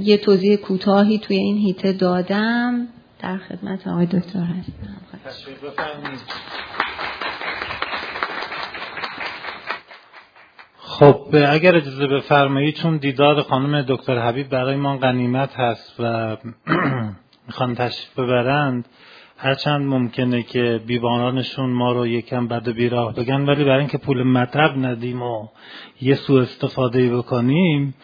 یه 0.00 0.16
توضیح 0.16 0.56
کوتاهی 0.56 1.18
توی 1.18 1.36
این 1.36 1.56
هیته 1.56 1.92
دادم. 1.92 2.88
در 3.20 3.38
خدمت 3.38 3.88
آقای 3.88 4.06
دکتر 4.06 4.40
هستم. 4.40 4.72
خب 10.78 11.26
اگر 11.48 11.76
اجازه 11.76 12.06
بفرمایید 12.06 12.74
چون 12.74 12.96
دیدار 12.96 13.42
خانم 13.42 13.82
دکتر 13.88 14.18
حبیب 14.18 14.48
برای 14.48 14.76
ما 14.76 14.96
غنیمت 14.96 15.54
هست 15.56 16.00
و 16.00 16.36
می‌خوان 17.46 17.74
تشریف 17.74 18.18
ببرند 18.18 18.88
هرچند 19.44 19.86
ممکنه 19.86 20.42
که 20.42 20.80
بیبانانشون 20.86 21.70
ما 21.70 21.92
رو 21.92 22.06
یکم 22.06 22.48
بد 22.48 22.68
و 22.68 22.72
بیراه 22.72 23.14
بگن 23.14 23.40
ولی 23.44 23.64
برای 23.64 23.78
اینکه 23.78 23.98
پول 23.98 24.22
مطب 24.22 24.72
ندیم 24.76 25.22
و 25.22 25.48
یه 26.00 26.14
سو 26.14 26.34
استفاده 26.34 27.16
بکنیم 27.16 27.94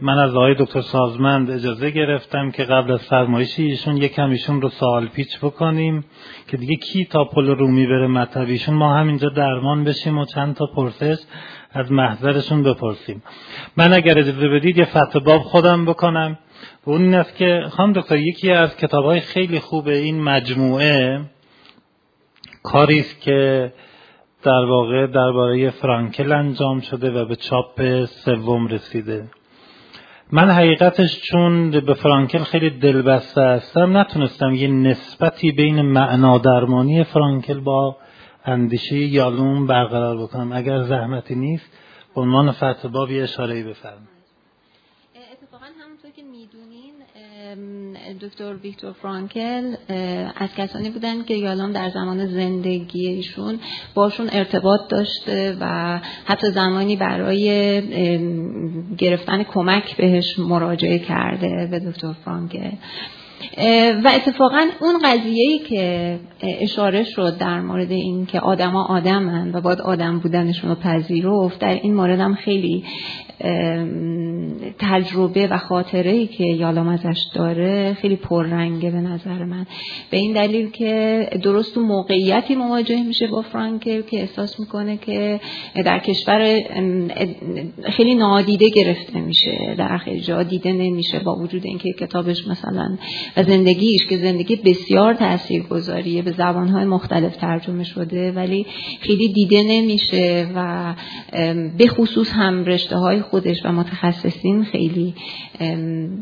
من 0.00 0.18
از 0.18 0.34
آقای 0.34 0.54
دکتر 0.58 0.80
سازمند 0.80 1.50
اجازه 1.50 1.90
گرفتم 1.90 2.50
که 2.50 2.64
قبل 2.64 2.92
از 2.92 3.02
فرمایش 3.02 3.58
ایشون 3.58 3.96
یکم 3.96 4.30
ایشون 4.30 4.62
رو 4.62 4.68
سوال 4.68 5.06
پیچ 5.06 5.38
بکنیم 5.38 6.04
که 6.48 6.56
دیگه 6.56 6.76
کی 6.76 7.04
تا 7.04 7.24
پل 7.24 7.46
رومی 7.46 7.86
بره 7.86 8.06
مطبیشون 8.06 8.74
ما 8.74 8.96
همینجا 8.96 9.28
درمان 9.28 9.84
بشیم 9.84 10.18
و 10.18 10.24
چند 10.24 10.54
تا 10.54 10.66
پرسش 10.66 11.18
از 11.72 11.92
محضرشون 11.92 12.62
بپرسیم. 12.62 13.22
من 13.76 13.92
اگر 13.92 14.18
اجازه 14.18 14.48
بدید 14.48 14.78
یه 14.78 14.84
فتح 14.84 15.18
باب 15.18 15.42
خودم 15.42 15.84
بکنم. 15.84 16.38
اون 16.84 17.14
است 17.14 17.36
که 17.36 17.64
خانم 17.70 17.92
دکتر 17.92 18.16
یکی 18.16 18.50
از 18.50 18.76
کتاب 18.76 19.04
های 19.04 19.20
خیلی 19.20 19.60
خوب 19.60 19.88
این 19.88 20.22
مجموعه 20.22 21.20
کاری 22.62 22.98
است 22.98 23.20
که 23.20 23.72
در 24.42 24.64
واقع 24.64 25.06
درباره 25.06 25.70
فرانکل 25.70 26.32
انجام 26.32 26.80
شده 26.80 27.10
و 27.10 27.24
به 27.24 27.36
چاپ 27.36 28.04
سوم 28.04 28.66
رسیده. 28.66 29.24
من 30.32 30.50
حقیقتش 30.50 31.20
چون 31.20 31.70
به 31.70 31.94
فرانکل 31.94 32.38
خیلی 32.38 32.70
دلبسته 32.70 33.42
هستم 33.42 33.96
نتونستم 33.96 34.54
یه 34.54 34.68
نسبتی 34.68 35.52
بین 35.52 35.82
معنا 35.82 36.38
درمانی 36.38 37.04
فرانکل 37.04 37.60
با 37.60 37.96
اندیشه 38.44 38.96
یالون 38.96 39.66
برقرار 39.66 40.16
بکنم. 40.16 40.52
اگر 40.52 40.82
زحمتی 40.82 41.34
نیست 41.34 41.78
به 42.14 42.20
عنوان 42.20 42.52
فتح 42.52 42.88
بابی 42.88 43.20
اشاره 43.20 43.64
بفرمایید. 43.64 44.11
دکتر 48.20 48.54
ویکتور 48.54 48.92
فرانکل 48.92 49.74
از 50.36 50.54
کسانی 50.56 50.90
بودن 50.90 51.24
که 51.24 51.34
یالام 51.34 51.72
در 51.72 51.90
زمان 51.90 52.26
زندگی 52.26 53.06
ایشون 53.06 53.58
باشون 53.94 54.28
ارتباط 54.32 54.80
داشته 54.88 55.56
و 55.60 56.00
حتی 56.24 56.50
زمانی 56.50 56.96
برای 56.96 57.46
گرفتن 58.98 59.42
کمک 59.42 59.96
بهش 59.96 60.38
مراجعه 60.38 60.98
کرده 60.98 61.68
به 61.70 61.78
دکتر 61.78 62.12
فرانکل. 62.12 62.70
و 64.04 64.10
اتفاقا 64.14 64.66
اون 64.80 64.98
قضیه 65.04 65.58
که 65.58 66.18
اشاره 66.42 67.04
شد 67.04 67.38
در 67.38 67.60
مورد 67.60 67.90
این 67.90 68.26
که 68.26 68.40
آدما 68.40 68.84
آدمن 68.84 69.50
و 69.54 69.60
باید 69.60 69.80
آدم 69.80 70.18
بودنشون 70.18 70.70
رو 70.70 70.76
پذیرفت 70.76 71.58
در 71.58 71.74
این 71.74 71.94
مورد 71.94 72.20
هم 72.20 72.34
خیلی 72.34 72.84
تجربه 74.78 75.46
و 75.46 75.58
خاطره 75.58 76.10
ای 76.10 76.26
که 76.26 76.44
یالام 76.44 76.88
ازش 76.88 77.18
داره 77.34 77.96
خیلی 78.00 78.16
پررنگه 78.16 78.90
به 78.90 79.00
نظر 79.00 79.44
من. 79.44 79.66
به 80.10 80.16
این 80.16 80.32
دلیل 80.32 80.70
که 80.70 81.28
درست 81.42 81.74
تو 81.74 81.80
موقعیتی 81.80 82.54
مواجه 82.54 83.02
میشه 83.02 83.26
با 83.26 83.42
فرانکل 83.42 84.02
که 84.02 84.20
احساس 84.20 84.60
می‌کنه 84.60 84.96
که 84.96 85.40
در 85.84 85.98
کشور 85.98 86.60
خیلی 87.84 88.14
نادیده 88.14 88.68
گرفته 88.68 89.20
میشه 89.20 89.74
در 89.78 89.98
خیلی 89.98 90.20
جا 90.20 90.42
دیده 90.42 90.72
نمیشه 90.72 91.18
با 91.18 91.34
وجود 91.34 91.66
اینکه 91.66 91.92
کتابش 91.92 92.48
مثلا 92.48 92.98
و 93.36 93.42
زندگیش 93.42 94.06
که 94.06 94.16
زندگی 94.16 94.56
بسیار 94.56 95.14
تاثیرگذاریه 95.14 96.22
به 96.22 96.32
زبانهای 96.32 96.84
مختلف 96.84 97.36
ترجمه 97.36 97.84
شده 97.84 98.32
ولی 98.32 98.66
خیلی 99.00 99.32
دیده 99.32 99.62
نمیشه 99.62 100.48
و 100.54 100.94
به 101.78 101.86
خصوص 101.86 102.32
هم 102.32 102.64
رشته 102.64 102.96
های 102.96 103.20
خودش 103.20 103.56
و 103.64 103.72
متخصصین 103.72 104.64
خیلی 104.64 105.14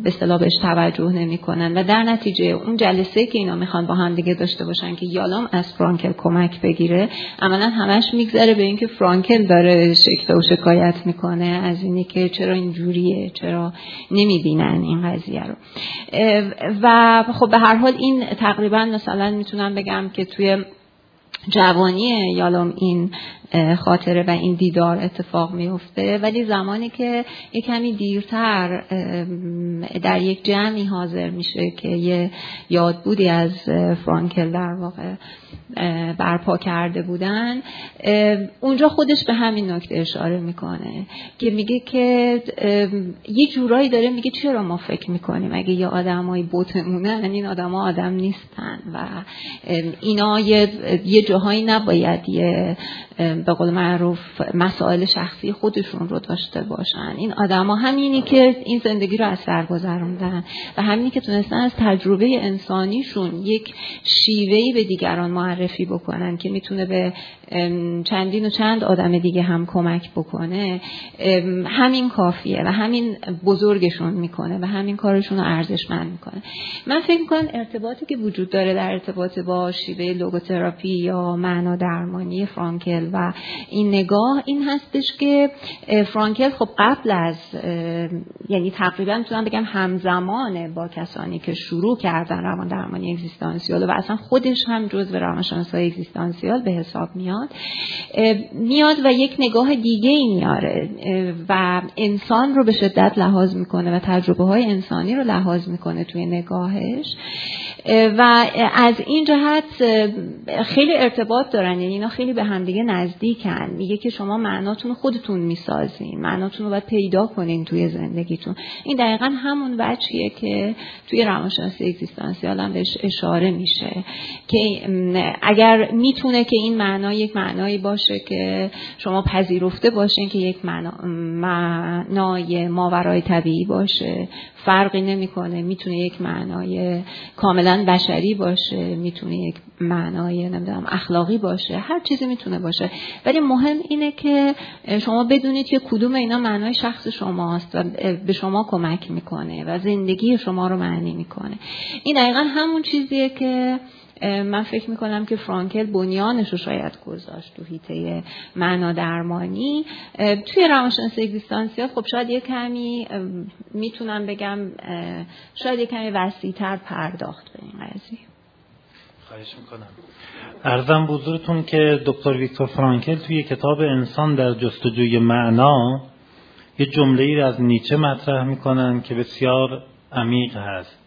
به 0.02 0.07
اصطلاح 0.07 0.40
بهش 0.40 0.57
توجه 0.62 1.12
نمی‌کنن. 1.12 1.79
و 1.79 1.85
در 1.85 2.02
نتیجه 2.02 2.45
اون 2.45 2.76
جلسه 2.76 3.26
که 3.26 3.38
اینا 3.38 3.55
می‌خوان 3.55 3.87
با 3.87 3.95
هم 3.95 4.14
دیگه 4.14 4.35
داشته 4.35 4.64
باشن 4.64 4.95
که 4.95 5.07
یالام 5.07 5.49
از 5.52 5.73
فرانکل 5.73 6.12
کمک 6.19 6.61
بگیره 6.61 7.09
عملا 7.43 7.69
همش 7.69 8.05
میگذره 8.14 8.55
به 8.55 8.62
اینکه 8.62 8.87
فرانکل 8.87 9.47
داره 9.47 9.95
شکل 9.95 10.35
و 10.35 10.43
شکایت 10.43 10.95
می‌کنه 11.05 11.47
از 11.47 11.83
اینی 11.83 12.05
که 12.05 12.29
چرا 12.29 12.55
اینجوریه 12.55 13.31
چرا 13.35 13.73
نمی‌بینن 14.11 14.83
این 14.83 15.12
قضیه 15.12 15.43
رو. 15.43 15.55
و 16.83 17.00
خب 17.33 17.50
به 17.50 17.59
هر 17.59 17.75
حال 17.75 17.95
این 17.99 18.26
تقریبا 18.26 18.85
مثلا 18.85 19.30
می‌تونم 19.30 19.75
بگم 19.75 20.11
که 20.12 20.25
توی 20.25 20.64
جوانی 21.49 22.33
یالام 22.35 22.75
این 22.76 23.11
خاطره 23.78 24.23
و 24.23 24.30
این 24.30 24.54
دیدار 24.54 24.99
اتفاق 24.99 25.54
میفته 25.54 26.19
ولی 26.19 26.45
زمانی 26.45 26.88
که 26.88 27.25
یک 27.52 27.64
کمی 27.64 27.92
دیرتر 27.92 28.85
در 30.02 30.23
یک 30.23 30.45
جمعی 30.45 30.85
حاضر 30.85 31.30
میشه 31.30 31.71
که 31.71 31.88
یه 31.88 32.30
یادبودی 32.71 33.28
از 33.28 33.52
فرانکل 34.04 34.50
در 34.50 34.73
واقع 34.73 35.14
برپا 36.19 36.57
کرده 36.57 37.02
بودن 37.02 37.62
اونجا 38.61 38.88
خودش 38.88 39.25
به 39.25 39.33
همین 39.33 39.71
نکته 39.71 39.99
اشاره 39.99 40.40
می‌کنه 40.40 41.07
که 41.38 41.50
میگه 41.50 41.80
که 41.80 42.42
یه 43.28 43.47
جورایی 43.47 43.88
داره 43.88 44.11
میگه 44.11 44.30
چرا 44.30 44.62
ما 44.62 44.76
فکر 44.76 45.11
می‌کنیم 45.11 45.54
اگه 45.54 45.71
یه 45.71 45.87
آدمایی 45.87 46.42
بوتمونن 46.42 47.25
این 47.25 47.47
آدما 47.47 47.88
آدم 47.88 48.12
نیستن 48.12 48.78
و 48.95 48.99
اینا 50.00 50.40
یه, 50.40 50.69
یه 51.04 51.23
جاهایی 51.23 51.62
نباید 51.62 52.28
یه 52.28 52.76
به 53.44 53.52
قول 53.52 53.70
معروف 53.70 54.18
مسائل 54.54 55.04
شخصی 55.04 55.52
خودشون 55.52 56.09
رو 56.09 56.18
داشته 56.18 56.61
باشن. 56.61 57.14
این 57.16 57.32
آدما 57.32 57.76
همینی 57.76 58.23
که 58.23 58.56
این 58.64 58.80
زندگی 58.85 59.16
رو 59.16 59.26
از 59.26 59.38
سر 59.38 59.66
گذروندن 59.66 60.44
و 60.76 60.82
همینی 60.82 61.11
که 61.11 61.20
تونستن 61.20 61.56
از 61.56 61.73
تجربه 61.78 62.44
انسانیشون 62.44 63.42
یک 63.42 63.75
شیوهی 64.02 64.73
به 64.73 64.85
دیگران 64.85 65.30
معرفی 65.30 65.85
بکنن 65.85 66.37
که 66.37 66.50
می‌تونه 66.50 66.87
به 66.87 67.12
چندین 68.04 68.47
و 68.47 68.50
چند 68.50 68.85
آدم 68.85 69.19
دیگه 69.19 69.42
هم 69.42 69.66
کمک 69.66 70.11
بکنه 70.16 70.80
همین 71.66 72.09
کافیه 72.09 72.62
و 72.66 72.73
همین 72.73 73.16
بزرگشون 73.45 74.12
می‌کنه 74.12 74.59
و 74.59 74.64
همین 74.64 74.97
کارشون 74.97 75.38
رو 75.38 75.45
ارزشمند 75.45 76.12
می‌کنه. 76.12 76.42
من 76.87 77.00
فکر 77.00 77.21
می‌کنم 77.21 77.49
ارتباطی 77.54 78.07
که 78.07 78.16
وجود 78.16 78.50
داره 78.50 78.75
در 78.75 78.92
ارتباط 78.92 79.38
با 79.38 79.73
شیوه 79.73 80.04
لوگوتراپی 80.04 80.99
یا 80.99 81.37
معنا 81.37 81.76
درمانی 81.76 82.47
فرانکل 82.47 83.09
و 83.12 83.33
این 83.71 83.88
نگاه 83.88 84.42
این 84.47 84.62
هستش 84.62 85.12
که 85.19 85.50
فرانکل 86.12 86.50
خب 86.50 86.69
قبل 86.78 87.11
از 87.11 87.37
یعنی 88.49 88.71
تقریبا 88.71 89.19
می‌تونم 89.19 89.45
بگم 89.45 89.64
همزمانه 89.64 90.69
با 90.69 90.88
کسانی 90.88 91.38
که 91.38 91.54
شروع 91.54 91.99
کردن 91.99 92.42
روان 92.42 92.69
درمانی 92.69 93.12
اگزیستانسیال 93.12 93.83
و 93.83 93.90
اصلا 93.90 94.16
خودش 94.16 94.59
هم 94.66 94.87
جزء 94.87 95.19
روانشناسای 95.19 95.87
اگزیستانسیال 95.87 96.62
به 96.62 96.71
حساب 96.71 97.09
میاد 97.14 97.39
میاد 98.52 98.97
و 99.04 99.12
یک 99.12 99.37
نگاه 99.38 99.75
دیگه 99.75 100.11
ای 100.11 100.28
میاره 100.28 100.88
و 101.49 101.82
انسان 101.97 102.54
رو 102.54 102.64
به 102.64 102.73
شدت 102.73 103.18
لحاظ 103.18 103.56
می‌کنه 103.56 103.97
و 103.97 103.99
تجربه 103.99 104.44
های 104.44 104.64
انسانی 104.64 105.14
رو 105.14 105.23
لحاظ 105.23 105.68
می‌کنه 105.68 106.04
توی 106.04 106.26
نگاهش. 106.26 107.14
و 108.18 108.47
از 108.75 108.94
این 109.06 109.25
جهت 109.25 109.64
خیلی 110.62 110.97
ارتباط 110.97 111.50
دارن 111.50 111.80
یعنی 111.80 111.92
اینا 111.92 112.09
خیلی 112.09 112.32
به 112.32 112.44
همدیگه 112.44 112.82
نزدیکن. 112.82 113.70
میگه 113.76 113.97
که 113.97 114.11
شما 114.11 114.37
معناتون 114.37 114.94
خودتون 114.94 115.40
می‌سازین 115.40 116.20
معناتون 116.20 116.66
رو 116.66 116.70
باید 116.70 116.87
پیدا 116.87 117.26
کنین 117.26 117.64
توی 117.64 117.88
زندگیتون. 117.88 118.54
این 118.85 118.97
دقیقا 118.97 119.26
همون 119.26 119.75
وجهیه 119.78 120.30
که 120.30 120.75
توی 121.11 121.25
روانشناسی 121.25 121.85
اگزیستانسیال 121.85 122.61
هم 122.61 122.73
بهش 122.73 122.99
اشاره 123.02 123.50
میشه 123.50 124.04
که 124.49 124.59
اگر 125.42 125.91
می‌تونه 125.91 126.45
که 126.45 126.56
این 126.56 126.76
معنا 126.76 127.12
یک 127.30 127.36
معنایی 127.36 127.78
باشه 127.78 128.19
که 128.19 128.71
شما 128.99 129.23
پذیرفته 129.23 129.90
باشین 129.90 130.28
که 130.28 130.38
یک 130.38 130.64
معنا 130.64 130.93
معنای 131.40 132.69
ماورای 132.69 133.21
طبیعی 133.21 133.64
باشه. 133.64 134.28
فرقی 134.64 135.00
نمی‌کنه. 135.00 135.62
می‌تونه 135.62 135.99
یک 135.99 136.23
معنای 136.23 137.00
کاملا 137.36 137.84
بشری 137.88 138.34
باشه. 138.34 138.95
می‌تونه 138.95 139.36
یک 139.36 139.54
معنای 139.80 140.49
نمی‌دونم 140.49 140.84
اخلاقی 140.88 141.38
باشه. 141.38 141.78
هر 141.78 142.00
چیزی 142.00 142.26
می‌تونه 142.26 142.58
باشه. 142.58 142.90
ولی 143.26 143.40
مهم 143.40 143.76
اینه 143.88 144.12
که 144.12 144.54
شما 144.99 145.25
بدونید 145.25 145.66
که 145.66 145.78
کدوم 145.78 146.14
اینا 146.14 146.38
معنای 146.38 146.75
شخص 146.75 147.08
شماست 147.08 147.75
و 147.75 147.82
به 148.26 148.32
شما 148.32 148.66
کمک 148.71 149.10
می‌کنه 149.10 149.64
و 149.64 149.78
زندگی 149.78 150.38
شما 150.38 150.69
رو 150.69 150.76
معنی 150.76 151.14
می‌کنه. 151.14 151.58
این 152.04 152.16
دقیقا 152.16 152.40
همون 152.40 152.82
چیزیه 152.82 153.28
که 153.28 153.80
من 154.23 154.63
فکر 154.63 154.91
می‌کنم 154.91 155.26
که 155.26 155.37
فرانکل 155.37 155.85
بنیانش 155.85 156.50
رو 156.52 156.59
شاید 156.59 156.99
گذاشت 157.06 157.54
تو 157.56 157.65
هیته 157.65 158.23
معنا 158.56 158.93
درمانی. 158.93 159.85
توی 160.19 160.69
روانشناسی 160.69 161.23
اگزیستانسیال 161.23 161.89
خب 161.89 162.04
شاید 162.11 162.30
یه 162.30 162.41
کمی 162.41 163.09
می‌تونم 163.75 164.26
بگم 164.26 164.59
شاید 165.54 165.78
یه 165.78 165.87
کمی 165.87 166.11
وسیعتر 166.11 166.76
پرداخت 166.76 167.52
به 167.52 167.59
این 167.63 167.87
قضیه. 167.87 168.19
خواهش 169.28 169.54
می‌کنم. 169.61 169.89
ارزم 170.65 171.06
بزرگتون 171.06 171.63
که 171.63 172.02
دکتر 172.06 172.33
ویکتور 172.33 172.67
فرانکل 172.67 173.15
توی 173.15 173.43
کتاب 173.43 173.80
انسان 173.80 174.35
در 174.35 174.54
جستجوی 174.54 175.19
معنا 175.19 176.00
یه 176.78 176.87
جمله 176.87 177.23
ای 177.23 177.41
از 177.41 177.61
نیچه 177.61 177.97
مطرح 177.97 178.45
می‌کنن 178.45 179.00
که 179.00 179.15
بسیار 179.15 179.83
عمیق 180.13 180.56
هست. 180.56 181.00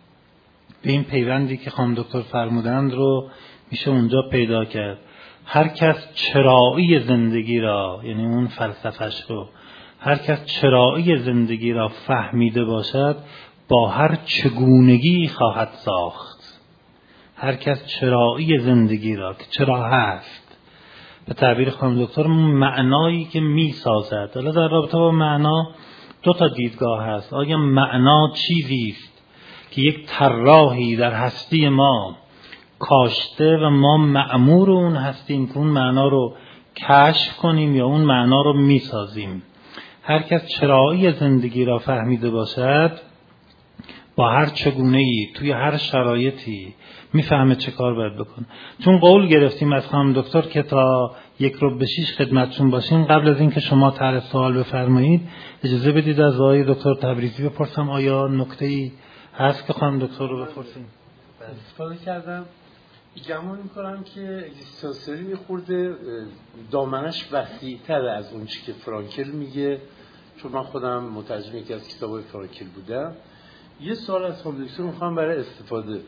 به 0.83 0.91
این 0.91 1.03
پیوندی 1.03 1.57
که 1.57 1.69
خانم 1.69 1.93
دکتر 1.93 2.21
فرمودند 2.21 2.93
رو 2.93 3.29
میشه 3.71 3.91
اونجا 3.91 4.21
پیدا 4.31 4.65
کرد. 4.65 4.97
هر 5.45 5.67
کس 5.67 6.13
چرایی 6.13 6.99
زندگی 6.99 7.59
را 7.59 8.01
یعنی 8.03 8.25
اون 8.25 8.47
فلسفش 8.47 9.21
رو 9.29 9.49
هر 9.99 10.15
کس 10.15 10.45
چرایی 10.45 11.17
زندگی 11.17 11.73
را 11.73 11.87
فهمیده 11.87 12.63
باشد 12.63 13.17
با 13.67 13.87
هر 13.87 14.15
چگونگی 14.25 15.27
خواهد 15.27 15.69
ساخت. 15.73 16.61
هر 17.35 17.55
کس 17.55 17.85
چرایی 17.85 18.59
زندگی 18.59 19.15
را 19.15 19.33
که 19.33 19.45
چرا 19.49 19.83
هست. 19.83 20.57
به 21.27 21.33
تعبیر 21.33 21.69
خانم 21.69 22.05
دکتر 22.05 22.27
معنایی 22.27 23.25
که 23.25 23.39
می‌سازد. 23.39 24.31
حالا 24.35 24.51
در 24.51 24.67
رابطه 24.67 24.97
با 24.97 25.11
معنا 25.11 25.71
دو 26.23 26.33
تا 26.33 26.47
دیدگاه 26.47 27.03
هست. 27.03 27.33
آیا 27.33 27.57
معنا 27.57 28.31
چیزی 28.35 28.89
است؟ 28.89 29.12
که 29.75 29.81
یک 29.81 30.05
طراحی 30.05 30.95
در 30.95 31.13
هستی 31.13 31.69
ما 31.69 32.17
کاشته 32.79 33.57
و 33.57 33.69
ما 33.69 33.97
معمور 33.97 34.71
اون 34.71 34.95
هستیم 34.95 35.47
که 35.47 35.57
اون 35.57 35.67
معنا 35.67 36.07
رو 36.07 36.33
کشف 36.75 37.37
کنیم 37.37 37.75
یا 37.75 37.85
اون 37.85 38.01
معنا 38.01 38.41
رو 38.41 38.53
می‌سازیم. 38.53 39.43
هر 40.03 40.21
کس 40.21 40.47
چرایی 40.47 41.11
زندگی 41.11 41.65
را 41.65 41.79
فهمیده 41.79 42.29
باشد 42.29 42.91
با 44.15 44.29
هر 44.29 44.45
چگونه 44.45 44.97
ای 44.97 45.27
توی 45.35 45.51
هر 45.51 45.77
شرایطی 45.77 46.75
می‌فهمه 47.13 47.55
چه 47.55 47.71
کار 47.71 47.93
باید 47.93 48.15
بکن 48.17 48.45
چون 48.83 48.97
قول 48.97 49.27
گرفتیم 49.27 49.73
از 49.73 49.87
خانم 49.87 50.13
دکتر 50.13 50.41
که 50.41 50.63
تا 50.63 51.11
یک 51.39 51.53
رو 51.53 51.77
به 51.77 51.85
شیش 51.85 52.13
خدمتشون 52.13 52.69
باشیم 52.69 53.03
قبل 53.03 53.29
از 53.29 53.39
اینکه 53.39 53.59
شما 53.59 53.91
طرح 53.91 54.19
سوال 54.19 54.57
بفرمایید 54.57 55.21
اجازه 55.63 55.91
بدید 55.91 56.21
از 56.21 56.35
آقای 56.41 56.63
دکتر 56.63 56.93
تبریزی 56.93 57.43
بپرسم 57.43 57.89
آیا 57.89 58.27
نکته 58.27 58.65
ای 58.65 58.91
هست 59.35 59.65
که 59.65 59.73
خانم 59.73 59.99
دکتر 59.99 60.27
رو 60.27 60.45
بپرسیم. 60.45 60.87
استفاده 61.41 61.95
کردم. 61.95 62.45
گمان 63.27 63.59
می‌کنم 63.63 64.03
که 64.03 64.45
اگزیستانسیالی 64.45 65.35
خورده 65.35 65.95
دامنش 66.71 67.29
وسیع 67.31 67.79
تر 67.87 68.05
از 68.05 68.33
اون 68.33 68.45
چی 68.45 68.61
که 68.61 68.73
فرانکل 68.73 69.23
میگه. 69.23 69.81
چون 70.37 70.51
من 70.51 70.63
خودم 70.63 71.03
مترجم 71.03 71.57
یکی 71.57 71.73
از 71.73 71.87
کتاب 71.87 72.21
فرانکل 72.21 72.65
بودم. 72.65 73.15
یه 73.81 73.93
سال 73.93 74.23
از 74.23 74.43
خانم 74.43 74.65
دکتر 74.65 74.83
می‌خوام 74.83 75.15
برای 75.15 75.39
استفاده. 75.39 76.01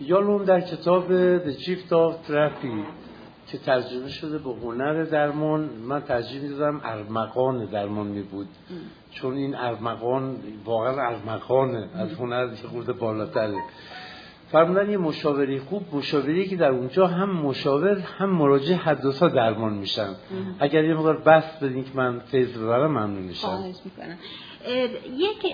یالوم 0.00 0.44
در 0.44 0.60
کتاب 0.60 1.08
The 1.38 1.56
Chief 1.58 1.90
of 1.90 2.30
Therapy. 2.30 2.84
که 3.52 3.58
ترجمه 3.58 4.08
شده 4.08 4.38
به 4.38 4.50
هنر 4.50 5.02
درمان. 5.02 5.60
من 5.60 6.00
ترجیح 6.00 6.42
می‌دادم 6.42 6.80
ارمغان 6.84 7.64
درمان 7.64 8.06
می 8.06 8.22
بود. 8.22 8.48
چون 9.10 9.34
این 9.34 9.54
ارمغان 9.54 10.36
واقعا 10.64 11.08
ارمغانه 11.08 11.88
از 11.94 12.12
هنر 12.12 12.54
که 12.54 12.68
خورده 12.68 12.92
بالاتره. 12.92 13.56
فرمودن 14.52 14.90
یه 14.90 14.96
مشاوری 14.96 15.58
خوب 15.58 15.82
مشاوری 15.92 16.48
که 16.48 16.56
در 16.56 16.70
اونجا 16.70 17.06
هم 17.06 17.30
مشاور 17.30 17.98
هم 17.98 18.30
مراجع 18.30 18.74
هر 18.74 18.94
دو 18.94 19.12
درمان 19.12 19.72
میشن. 19.72 20.14
اگر 20.60 20.84
یه 20.84 20.94
مقدار 20.94 21.18
بس 21.18 21.44
بدین 21.62 21.84
که 21.84 21.90
من 21.94 22.18
فیض 22.18 22.56
ببرم 22.58 22.90
ممنون 22.90 23.22
میشم. 23.22 23.48
یک 25.18 25.44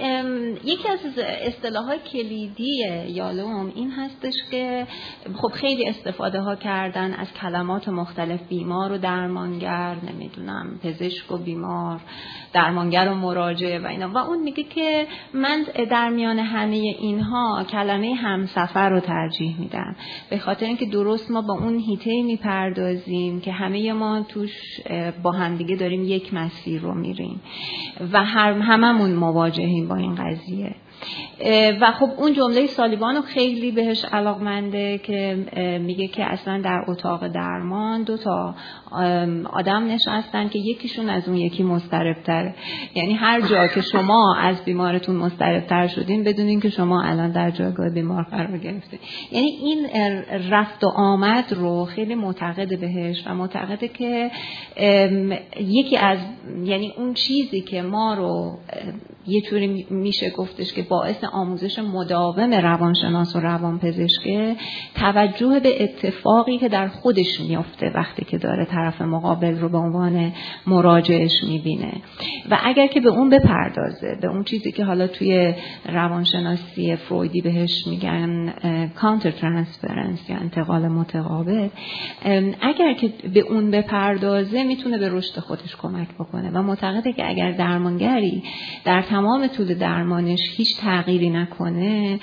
یکی 0.64 0.88
از 0.88 0.98
اصطلاحات 1.18 2.04
کلیدی 2.04 2.84
یالوم 3.08 3.72
این 3.74 3.90
هستش 3.90 4.34
که 4.50 4.86
خب 5.34 5.48
خیلی 5.48 5.88
استفاده 5.88 6.40
ها 6.40 6.56
کردن 6.56 7.14
از 7.14 7.32
کلمات 7.32 7.88
مختلف 7.88 8.40
بیمار 8.48 8.92
و 8.92 8.98
درمانگر 8.98 9.96
نمی‌دونم 10.12 10.80
پزشک 10.82 11.32
و 11.32 11.38
بیمار 11.38 12.00
درمانگر 12.52 13.08
و 13.08 13.14
مراجعه 13.14 13.78
و 13.78 13.86
اینا. 13.86 14.08
و 14.08 14.18
اون 14.18 14.42
میگه 14.42 14.62
که 14.62 15.06
من 15.34 15.64
در 15.90 16.08
میان 16.08 16.38
همه 16.38 16.76
اینها 16.76 17.64
کلمه 17.70 18.14
همسفر 18.14 18.90
رو 18.90 19.00
ترجیح 19.00 19.60
میدم. 19.60 19.96
به 20.30 20.38
خاطر 20.38 20.66
اینکه 20.66 20.86
درست 20.86 21.30
ما 21.30 21.42
با 21.42 21.54
اون 21.54 21.78
هیته 21.78 22.22
می‌پردازیم 22.22 23.40
که 23.40 23.52
همه 23.52 23.92
ما 23.92 24.22
توش 24.22 24.80
با 25.22 25.32
همدیگه 25.32 25.76
داریم 25.76 26.04
یک 26.04 26.34
مسیر 26.34 26.80
رو 26.80 26.94
میریم. 26.94 27.40
و 28.12 28.24
هر 28.24 28.52
هممون 28.94 29.14
مواجهیم 29.14 29.88
با 29.88 29.96
این 29.96 30.14
قضیه. 30.14 30.74
و 31.80 31.92
خب 31.92 32.10
اون 32.16 32.32
جمله 32.32 32.66
سالیبانو 32.66 33.22
خیلی 33.22 33.70
بهش 33.70 34.04
علاقمنده 34.04 34.98
که 34.98 35.36
میگه 35.82 36.08
که 36.08 36.24
اصلا 36.24 36.60
در 36.64 36.84
اتاق 36.88 37.28
درمان 37.28 38.02
دو 38.02 38.16
تا 38.16 38.54
آدم 39.52 39.86
نشستن 39.86 40.48
که 40.48 40.58
یکیشون 40.58 41.08
از 41.08 41.28
اون 41.28 41.36
یکی 41.36 41.62
مستربتره 41.62 42.54
یعنی 42.94 43.14
هر 43.14 43.40
جا 43.40 43.66
که 43.66 43.80
شما 43.80 44.36
از 44.36 44.64
بیمارتون 44.64 45.16
مستربتر 45.16 45.86
شدین 45.86 46.24
بدونین 46.24 46.60
که 46.60 46.68
شما 46.68 47.02
الان 47.02 47.30
در 47.30 47.50
جایگاه 47.50 47.90
بیمار 47.90 48.22
قرار 48.22 48.58
گرفتین 48.58 48.98
یعنی 49.32 49.46
این 49.46 49.86
رفت 50.50 50.84
و 50.84 50.88
آمد 50.88 51.52
رو 51.52 51.84
خیلی 51.84 52.14
معتقد 52.14 52.80
بهش 52.80 53.22
و 53.26 53.34
معتقده 53.34 53.88
که 53.88 54.30
یکی 55.60 55.96
از 55.96 56.18
یعنی 56.64 56.92
اون 56.96 57.14
چیزی 57.14 57.60
که 57.60 57.82
ما 57.82 58.14
رو 58.14 58.58
یه 59.26 59.40
طوری 59.40 59.86
میشه 59.90 60.30
گفتش 60.30 60.72
که 60.72 60.82
باعث 60.82 61.24
آموزش 61.32 61.78
مداوم 61.78 62.54
روانشناس 62.54 63.36
و 63.36 63.40
روانپزشکه 63.40 64.56
توجه 64.94 65.60
به 65.60 65.82
اتفاقی 65.82 66.58
که 66.58 66.68
در 66.68 66.88
خودش 66.88 67.40
میافته 67.40 67.90
وقتی 67.94 68.24
که 68.24 68.38
داره 68.38 68.64
طرف 68.64 69.02
مقابل 69.02 69.58
رو 69.58 69.68
به 69.68 69.78
عنوان 69.78 70.32
مراجعش 70.66 71.44
می‌بینه. 71.44 71.92
و 72.50 72.58
اگر 72.64 72.86
که 72.86 73.00
به 73.00 73.08
اون 73.08 73.30
بپردازه 73.30 74.18
به 74.22 74.28
اون 74.28 74.44
چیزی 74.44 74.72
که 74.72 74.84
حالا 74.84 75.06
توی 75.06 75.54
روانشناسی 75.88 76.96
فرویدی 76.96 77.40
بهش 77.40 77.86
میگن 77.86 78.54
کانتر 78.94 79.30
ترانسفرنس 79.30 80.30
یا 80.30 80.36
انتقال 80.36 80.88
متقابل 80.88 81.68
اگر 82.60 82.94
که 82.94 83.12
به 83.34 83.40
اون 83.40 83.70
بپردازه 83.70 84.64
می‌تونه 84.64 84.98
به 84.98 85.08
رشد 85.08 85.40
خودش 85.40 85.76
کمک 85.76 86.08
بکنه. 86.14 86.50
و 86.50 86.62
معتقده 86.62 87.12
که 87.12 87.28
اگر 87.28 87.50
درمانگری 87.52 88.42
در 88.84 89.02
تمام 89.14 89.46
طول 89.46 89.74
درمانش 89.74 90.40
هیچ 90.56 90.76
تغییری 90.80 91.30
نکنه 91.30 92.18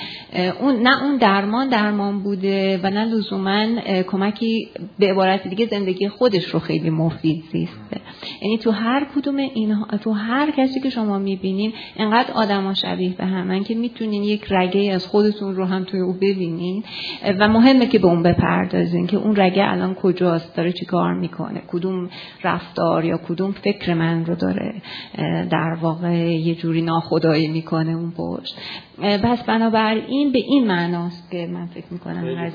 اون 0.61 0.75
نه 0.75 1.03
اون 1.03 1.17
درمان 1.17 1.69
درمان 1.69 2.19
بوده 2.19 2.79
و 2.83 2.89
نه 2.89 3.05
لزوما 3.05 3.65
کمکی 4.07 4.67
به 4.99 5.11
عبارت 5.11 5.47
دیگه 5.47 5.65
زندگی 5.65 6.09
خودش 6.09 6.45
رو 6.45 6.59
خیلی 6.59 6.89
مفید 6.89 7.43
زیسته. 7.51 8.01
یعنی 8.41 8.57
تو 8.57 8.71
هر 8.71 9.07
کدوم 9.15 9.37
این 9.37 9.75
تو 10.01 10.11
هر 10.11 10.51
کسی 10.51 10.79
که 10.79 10.89
شما 10.89 11.19
می‌بینین 11.19 11.73
انقدر 11.97 12.31
آدما 12.31 12.73
شبیه 12.73 13.09
به 13.17 13.25
همن 13.25 13.63
که 13.63 13.75
می‌تونین 13.75 14.23
یک 14.23 14.45
رگه 14.49 14.93
از 14.93 15.07
خودتون 15.07 15.55
رو 15.55 15.65
هم 15.65 15.83
توی 15.83 15.99
او 15.99 16.13
ببینین. 16.13 16.83
و 17.39 17.47
مهمه 17.47 17.85
که 17.85 17.99
به 17.99 18.07
اون 18.07 18.23
بپردازین 18.23 19.07
که 19.07 19.17
اون 19.17 19.35
رگه 19.35 19.63
الان 19.71 19.95
کجاست 19.95 20.55
داره 20.55 20.71
چی 20.71 20.85
کار 20.85 21.13
می‌کنه 21.13 21.61
کدوم 21.67 22.09
رفتار 22.43 23.05
یا 23.05 23.17
کدوم 23.17 23.51
فکر 23.51 23.93
من 23.93 24.25
رو 24.25 24.35
داره 24.35 24.81
در 25.49 25.77
واقع 25.81 26.15
یه 26.17 26.55
جوری 26.55 26.80
ناخدایی 26.81 27.47
می‌کنه 27.47 27.91
اون 27.91 28.11
پشت. 28.17 28.55
پس 29.23 29.43
بنابراین 29.43 30.31
به 30.31 30.39
این 30.39 30.67
معناست 30.67 31.31
که 31.31 31.47
من 31.47 31.65
فکر 31.65 31.85
می‌کنم 31.89 32.51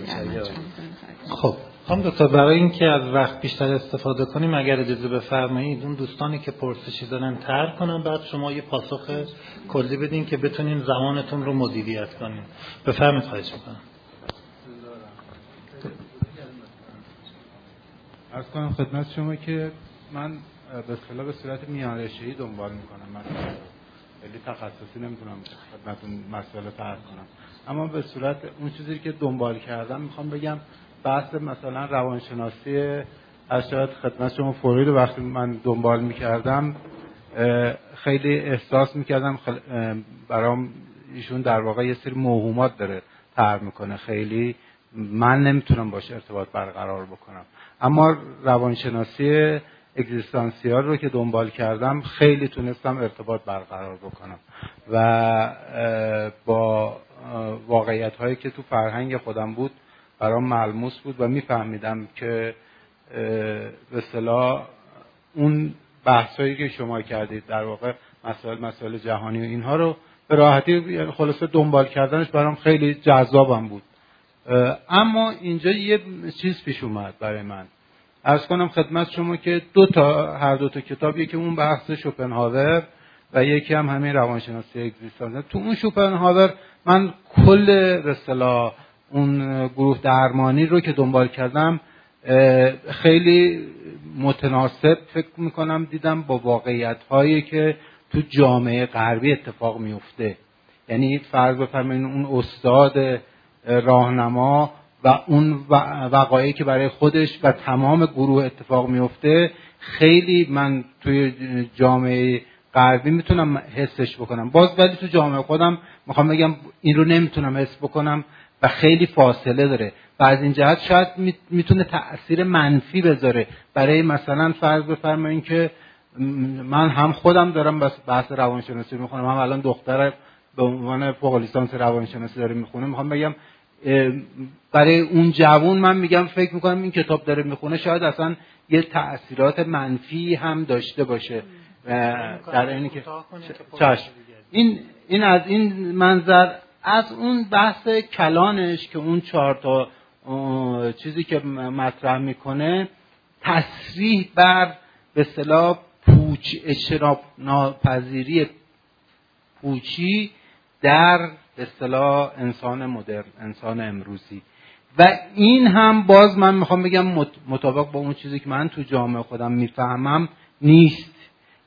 خب 1.28 1.54
خانم 1.88 2.02
دکتر 2.02 2.26
برای 2.26 2.58
اینکه 2.58 2.84
از 2.84 3.08
وقت 3.08 3.40
بیشتر 3.40 3.74
استفاده 3.74 4.24
کنیم 4.24 4.54
اگر 4.54 4.80
اجازه 4.80 5.08
بفرمایید 5.08 5.84
اون 5.84 5.94
دوستانی 5.94 6.38
که 6.38 6.50
پرسشی 6.50 7.06
دارن 7.06 7.36
ترک 7.36 7.76
کنن 7.78 8.02
بعد 8.02 8.22
شما 8.22 8.52
یه 8.52 8.62
پاسخ 8.62 9.10
کلی 9.68 9.96
بدین 9.96 10.24
که 10.24 10.36
بتونین 10.36 10.78
زمانتون 10.78 11.44
رو 11.44 11.52
مدیریت 11.52 12.14
کنین. 12.14 12.42
بفرمایید 12.86 13.24
خواهش 13.24 13.52
می‌کنم. 13.52 13.80
از 18.32 18.44
کنم 18.54 18.72
خدمت 18.72 19.10
شما 19.10 19.36
که 19.36 19.72
من 20.12 20.38
به 21.14 21.24
به 21.24 21.32
صورت 21.32 21.68
میان 21.68 22.08
دنبال 22.38 22.72
می‌کنم. 22.72 23.08
من 23.14 23.22
خیلی 24.20 24.38
تخصصی 24.46 24.98
نمی‌تونم 25.00 25.36
خدمتون 25.72 26.10
مسئله 26.30 26.70
فرق 26.70 26.98
کنم. 26.98 27.26
اما 27.68 27.86
به 27.86 28.02
صورت 28.02 28.36
اون 28.60 28.70
چیزی 28.70 28.98
که 28.98 29.12
دنبال 29.12 29.58
کردم 29.58 30.00
می‌خوام 30.00 30.30
بگم 30.30 30.58
بحث 31.02 31.34
مثلا 31.34 31.84
روانشناسی 31.84 33.02
از 33.48 33.70
شاید 33.70 33.90
خدمت 33.90 34.34
شما 34.34 34.52
فورید 34.52 34.88
وقتی 34.88 35.20
من 35.20 35.52
دنبال 35.64 36.00
می‌کردم 36.00 36.76
خیلی 37.94 38.38
احساس 38.38 38.96
می‌کردم 38.96 39.38
برام 40.28 40.68
ایشون 41.14 41.40
در 41.40 41.60
واقع 41.60 41.86
یه 41.86 41.94
سری 41.94 42.14
موهومات 42.14 42.78
داره 42.78 43.02
تر 43.36 43.58
می‌کنه. 43.58 43.96
خیلی 43.96 44.54
من 44.92 45.42
نمی‌تونم 45.42 45.90
باشه 45.90 46.14
ارتباط 46.14 46.48
برقرار 46.52 47.04
بکنم. 47.04 47.44
اما 47.80 48.16
روانشناسی 48.44 49.58
اگزیستانسیال 49.96 50.84
رو 50.84 50.96
که 50.96 51.08
دنبال 51.08 51.50
کردم 51.50 52.00
خیلی 52.00 52.48
تونستم 52.48 52.96
ارتباط 52.96 53.40
برقرار 53.44 53.96
بکنم. 53.96 54.38
و 54.90 55.52
با 56.46 56.96
واقعیت 57.68 58.16
هایی 58.16 58.36
که 58.36 58.50
تو 58.50 58.62
فرهنگ 58.62 59.16
خودم 59.16 59.54
بود 59.54 59.70
برام 60.18 60.48
ملموس 60.48 60.98
بود 60.98 61.16
و 61.18 61.28
میفهمیدم 61.28 62.08
که 62.14 62.54
به 63.90 64.00
صلاح 64.12 64.66
اون 65.34 65.74
بحثایی 66.04 66.56
که 66.56 66.68
شما 66.68 67.02
کردید 67.02 67.46
در 67.46 67.64
واقع 67.64 67.92
مسائل 68.24 68.58
مسائل 68.58 68.98
جهانی 68.98 69.38
و 69.38 69.42
اینها 69.42 69.76
رو 69.76 69.96
به 70.28 70.34
راحتی 70.36 71.06
خلاصه 71.06 71.46
دنبال 71.46 71.86
کردنش 71.86 72.28
برام 72.28 72.54
خیلی 72.54 72.94
جذابم 72.94 73.68
بود. 73.68 73.82
اما 74.88 75.30
اینجا 75.30 75.70
یه 75.70 76.00
چیز 76.42 76.64
پیش 76.64 76.84
اومد 76.84 77.14
برای 77.20 77.42
من. 77.42 77.66
ارز 78.28 78.46
کنم 78.46 78.68
خدمت 78.68 79.10
شما 79.10 79.36
که 79.36 79.62
دو 79.74 79.86
تا 79.86 80.36
هر 80.36 80.56
دو 80.56 80.68
تا 80.68 80.80
کتاب 80.80 81.18
یکی 81.18 81.36
اون 81.36 81.56
بحث 81.56 81.90
شوپنهاور 81.90 82.82
و 83.32 83.44
یکی 83.44 83.74
هم 83.74 83.88
همین 83.88 84.12
روانشناسی 84.12 84.82
اگزیستانس. 84.82 85.44
تو 85.50 85.58
اون 85.58 85.74
شوپنهاور 85.74 86.54
من 86.86 87.14
کل 87.34 87.70
رسلا 88.04 88.72
اون 89.10 89.66
گروه 89.68 89.98
درمانی 90.02 90.66
رو 90.66 90.80
که 90.80 90.92
دنبال 90.92 91.28
کردم 91.28 91.80
خیلی 92.90 93.68
متناسب 94.18 94.98
فکر 95.14 95.28
می‌کنم 95.36 95.84
دیدم 95.90 96.22
با 96.22 96.38
واقعیت 96.38 97.02
هایی 97.10 97.42
که 97.42 97.76
تو 98.12 98.20
جامعه 98.28 98.86
غربی 98.86 99.32
اتفاق 99.32 99.78
میفته 99.78 100.36
یعنی 100.88 101.18
فرض 101.18 101.56
بفرمایید 101.56 102.04
اون 102.04 102.26
استاد 102.38 103.20
راهنما 103.66 104.72
و 105.06 105.18
اون 105.26 105.64
وقایعی 106.12 106.52
که 106.52 106.64
برای 106.64 106.88
خودش 106.88 107.38
و 107.42 107.52
تمام 107.52 108.06
گروه 108.06 108.44
اتفاق 108.44 108.88
میفته 108.88 109.50
خیلی 109.78 110.46
من 110.50 110.84
توی 111.00 111.32
جامعه 111.74 112.42
غربی 112.74 113.10
می‌تونم 113.10 113.56
حسش 113.56 114.16
بکنم. 114.16 114.50
باز 114.50 114.78
ولی 114.78 114.96
تو 114.96 115.06
جامعه 115.06 115.42
خودم 115.42 115.78
می‌خوام 116.06 116.28
بگم 116.28 116.54
این 116.80 116.96
رو 116.96 117.04
نمی‌تونم 117.04 117.56
حس 117.56 117.76
بکنم 117.76 118.24
و 118.62 118.68
خیلی 118.68 119.06
فاصله 119.06 119.68
داره. 119.68 119.92
و 120.20 120.24
از 120.24 120.42
این 120.42 120.52
جهت 120.52 120.80
شاید 120.80 121.08
می‌تونه 121.50 121.84
تاثیر 121.84 122.44
منفی 122.44 123.02
بذاره. 123.02 123.46
برای 123.74 124.02
مثلا 124.02 124.52
فرض 124.60 124.82
بفرمایید 124.82 125.44
که 125.44 125.70
من 126.64 126.88
هم 126.88 127.12
خودم 127.12 127.50
دارم 127.52 127.90
بحث 128.06 128.32
روانشناسی 128.32 128.96
می‌خونم 128.96 129.24
هم 129.24 129.36
الان 129.36 129.60
دختر 129.60 130.12
به 130.56 130.62
عنوان 130.62 131.12
فوق 131.12 131.36
لیسانس 131.36 131.74
روانشناسی 131.74 132.40
داره 132.40 132.54
می‌خونه. 132.54 132.86
می‌خوام 132.86 133.08
بگم 133.08 133.34
برای 134.72 135.00
اون 135.00 135.32
جوون 135.32 135.78
من 135.78 135.96
میگم 135.96 136.26
فکر 136.26 136.54
می‌کنم 136.54 136.82
این 136.82 136.90
کتاب 136.90 137.24
داره 137.24 137.42
می‌خونه 137.42 137.76
شاید 137.76 138.02
اصلا 138.02 138.36
یه 138.68 138.82
تاثیرات 138.82 139.58
منفی 139.58 140.34
هم 140.34 140.64
داشته 140.64 141.04
باشه. 141.04 141.42
در 142.52 142.68
اینی 142.68 142.88
که 142.88 143.04
این 144.50 144.80
این 145.08 145.22
از 145.22 145.42
این 145.46 145.92
منظر 145.92 146.52
از 146.82 147.12
اون 147.12 147.44
بحث 147.44 147.88
کلانش 147.88 148.88
که 148.88 148.98
اون 148.98 149.20
چهار 149.20 149.54
تا 149.62 149.88
چیزی 150.92 151.24
که 151.24 151.38
مطرح 151.38 152.18
می‌کنه 152.18 152.88
تصریح 153.40 154.28
بر 154.34 154.74
به 155.14 155.20
اصطلاح 155.20 155.78
پوچ 156.06 156.56
اجتناب 156.64 157.20
ناپذیری 157.38 158.46
پوچی 159.62 160.30
در 160.82 161.30
به 161.56 161.62
اصطلاح 161.62 162.32
انسان 162.38 162.86
مدرن 162.86 163.24
انسان 163.40 163.80
امروزی. 163.80 164.42
و 164.98 165.18
این 165.34 165.66
هم 165.66 166.02
باز 166.02 166.38
من 166.38 166.54
می‌خوام 166.54 166.82
بگم 166.82 167.06
مطابق 167.48 167.90
با 167.92 168.00
اون 168.00 168.14
چیزی 168.14 168.38
که 168.38 168.48
من 168.48 168.68
تو 168.68 168.82
جامعه 168.82 169.22
خودم 169.22 169.52
می‌فهمم 169.52 170.28
نیست. 170.60 171.14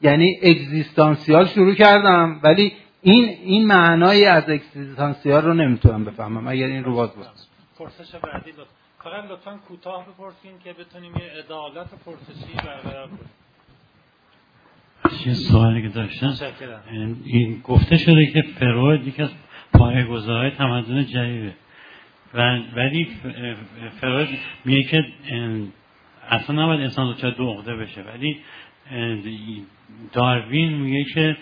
یعنی 0.01 0.39
اگزیستانسیال 0.43 1.45
شروع 1.45 1.73
کردم 1.73 2.39
ولی 2.43 2.73
این 3.01 3.29
این 3.29 3.67
معنای 3.67 4.25
از 4.25 4.49
اگزیستانسیال 4.49 5.41
رو 5.41 5.53
نمی‌تونم 5.53 6.05
بفهمم. 6.05 6.47
اگر 6.47 6.67
این 6.67 6.83
رو 6.83 6.95
باز 6.95 7.11
بود 7.15 7.25
پرسش 7.79 8.15
بعدی 8.15 8.51
لطفا 8.51 8.65
فقط 9.03 9.31
لطفا 9.31 9.59
کوتاه 9.67 10.05
بپرسین 10.05 10.51
که 10.63 10.73
بتونیم 10.73 11.11
یه 11.15 11.43
عدالت 11.43 11.87
پرسشی 12.05 12.53
برقرار 12.57 13.07
کنیم. 13.07 13.29
یه 15.25 15.33
سوالی 15.33 15.81
که 15.81 15.87
داشتم. 15.89 16.33
این 17.25 17.61
گفته 17.63 17.97
شده 17.97 18.25
که 18.33 18.41
فروید 18.41 19.07
یکی 19.07 19.21
از 19.21 19.29
پایه‌گذارهای 19.73 20.51
تمدن 20.51 21.05
جدیده. 21.05 21.53
و 22.33 22.59
ولی 22.75 23.07
فروید 24.01 24.39
میگه 24.65 24.83
که 24.83 25.05
اصلا 26.29 26.63
نباید 26.63 26.81
انسان 26.81 27.13
دچار 27.13 27.31
دو 27.31 27.53
عقده 27.53 27.75
بشه. 27.75 28.01
ولی 28.01 28.39
داروین 30.13 30.73
میگه 30.73 31.03
که 31.13 31.37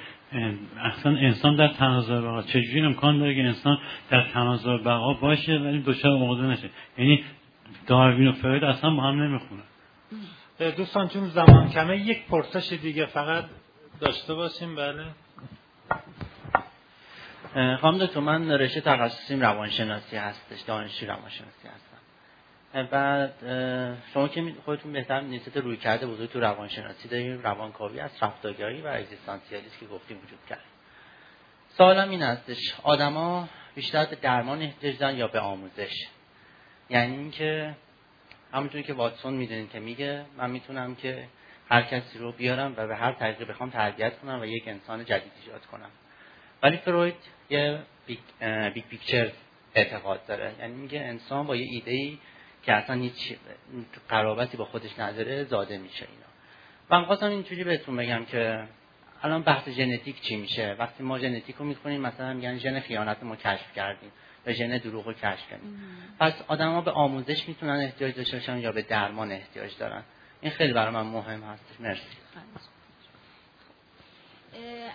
اصلا 0.80 1.12
انسان 1.12 1.56
در 1.56 1.68
تناظر 1.68 2.22
بقا. 2.22 2.42
چجوری 2.42 2.82
امکان 2.82 3.20
داره 3.20 3.36
که 3.36 3.42
انسان 3.42 3.78
در 4.10 4.22
تناظر 4.22 4.78
بقا 4.78 5.14
باشه 5.14 5.58
ولی 5.58 5.84
دچار 5.86 6.12
عقده 6.12 6.44
نشه؟ 6.44 6.70
یعنی 6.98 7.24
داروین 7.88 8.28
و 8.28 8.32
فروید 8.32 8.64
اصلا 8.64 8.90
با 8.90 9.04
هم 9.04 9.24
نمی‌خونه 9.24 9.62
دوستان 10.78 11.08
چون 11.08 11.26
زمان 11.26 11.70
کمه 11.70 11.98
یک 11.98 12.26
پرسش 12.26 12.74
دیگه 12.82 13.06
فقط 13.06 13.46
داشته 14.00 14.34
باشیم. 14.34 14.76
بله. 14.76 15.06
خانم 17.54 17.98
دکتر 17.98 18.20
من 18.20 18.52
رشته 18.52 18.82
تخصصیم 18.82 19.42
روانشناسی 19.42 20.18
هستش 20.18 20.62
دانشجو 20.62 21.06
روانشناسی 21.06 21.68
هستم. 21.68 22.88
بعد 22.92 23.34
شما 24.14 24.28
که 24.28 24.54
خودتون 24.66 24.94
بهتر 24.94 25.22
نیست 25.22 25.58
روی 25.58 25.78
کرده 25.78 26.08
بزرگ 26.08 26.30
تو 26.30 26.40
روانشناسی 26.40 27.08
داریم 27.08 27.42
روانکاوی 27.42 28.00
از 28.00 28.12
رفتارگرایی 28.22 28.82
و 28.82 28.88
اگزیستانسیالیسم 28.88 29.80
که 29.80 29.86
گفتیم 29.86 30.18
وجود 30.18 30.40
کرد 30.50 30.64
سوالم 31.70 32.10
این 32.10 32.22
هستش 32.22 32.76
آدما 32.84 33.50
بیشتر 33.76 34.06
به 34.06 34.16
درمان 34.16 34.62
احتیاج 34.62 34.98
دارن 34.98 35.16
یا 35.18 35.28
به 35.28 35.40
آموزش؟ 35.40 36.08
یعنی 36.90 37.18
اینکه 37.18 37.76
همونطوری 38.54 38.84
که 38.84 38.94
واتسون 38.94 39.34
می‌دونید 39.34 39.72
که 39.72 39.80
میگه 39.80 40.26
من 40.38 40.50
می‌تونم 40.50 40.96
که 40.96 41.28
هر 41.70 41.82
کسی 41.82 42.20
رو 42.20 42.32
بیارم 42.32 42.74
و 42.78 42.88
به 42.88 42.96
هر 42.96 43.12
طریقی 43.12 43.46
بخوام 43.46 43.70
تربیت 43.70 44.20
کنم 44.20 44.42
و 44.42 44.46
یک 44.46 44.68
انسان 44.68 45.06
جدید 45.06 45.32
ایجاد 45.42 45.66
کنم. 45.66 45.90
ولی 46.64 46.78
فروید 46.78 47.37
یه 47.50 47.80
big, 48.06 48.20
big 48.74 48.84
picture 48.84 49.32
اعتقاد 49.76 50.26
داره. 50.26 50.52
یعنی 50.60 50.74
میگه 50.74 51.00
انسان 51.00 51.48
با 51.48 51.56
یه 51.56 51.68
ایده 51.72 51.92
ای 51.92 52.18
که 52.64 52.74
اصلا 52.74 52.96
هیچ 52.96 53.36
قرابتی 54.10 54.58
با 54.58 54.66
خودش 54.66 55.00
نداره 55.00 55.44
زاده 55.44 55.78
میشه 55.78 56.06
اینا. 56.12 56.28
من 56.90 57.06
خواستم 57.06 57.30
اینجوری 57.30 57.64
بهتون 57.64 57.98
بگم 57.98 58.26
که 58.26 58.64
الان 59.24 59.42
بحث 59.42 59.70
ژنتیک 59.70 60.22
چی 60.22 60.36
میشه؟ 60.36 60.76
وقتی 60.80 61.04
ما 61.04 61.20
ژنتیک 61.20 61.56
رو 61.56 61.66
می‌خونیم 61.66 62.02
مثلا 62.02 62.34
میگن 62.34 62.58
ژن 62.58 62.80
خیانت 62.80 63.24
ما 63.24 63.36
کشف 63.36 63.74
کردیم 63.76 64.12
و 64.46 64.54
ژن 64.54 64.78
دروغ 64.78 65.06
رو 65.06 65.14
کشف 65.14 65.50
کردیم. 65.50 65.80
پس 66.20 66.34
آدما 66.48 66.82
به 66.82 66.92
آموزش 66.92 67.48
می‌تونن 67.48 67.80
احتیاج 67.80 68.16
داشته 68.16 68.38
باشن 68.38 68.58
یا 68.58 68.72
به 68.72 68.82
درمان 68.82 69.32
احتیاج 69.32 69.78
دارن. 69.78 70.04
این 70.42 70.52
خیلی 70.52 70.74
برای 70.74 70.94
من 70.94 71.02
مهم 71.02 71.44
هست. 71.44 71.78
مرسی. 71.80 72.02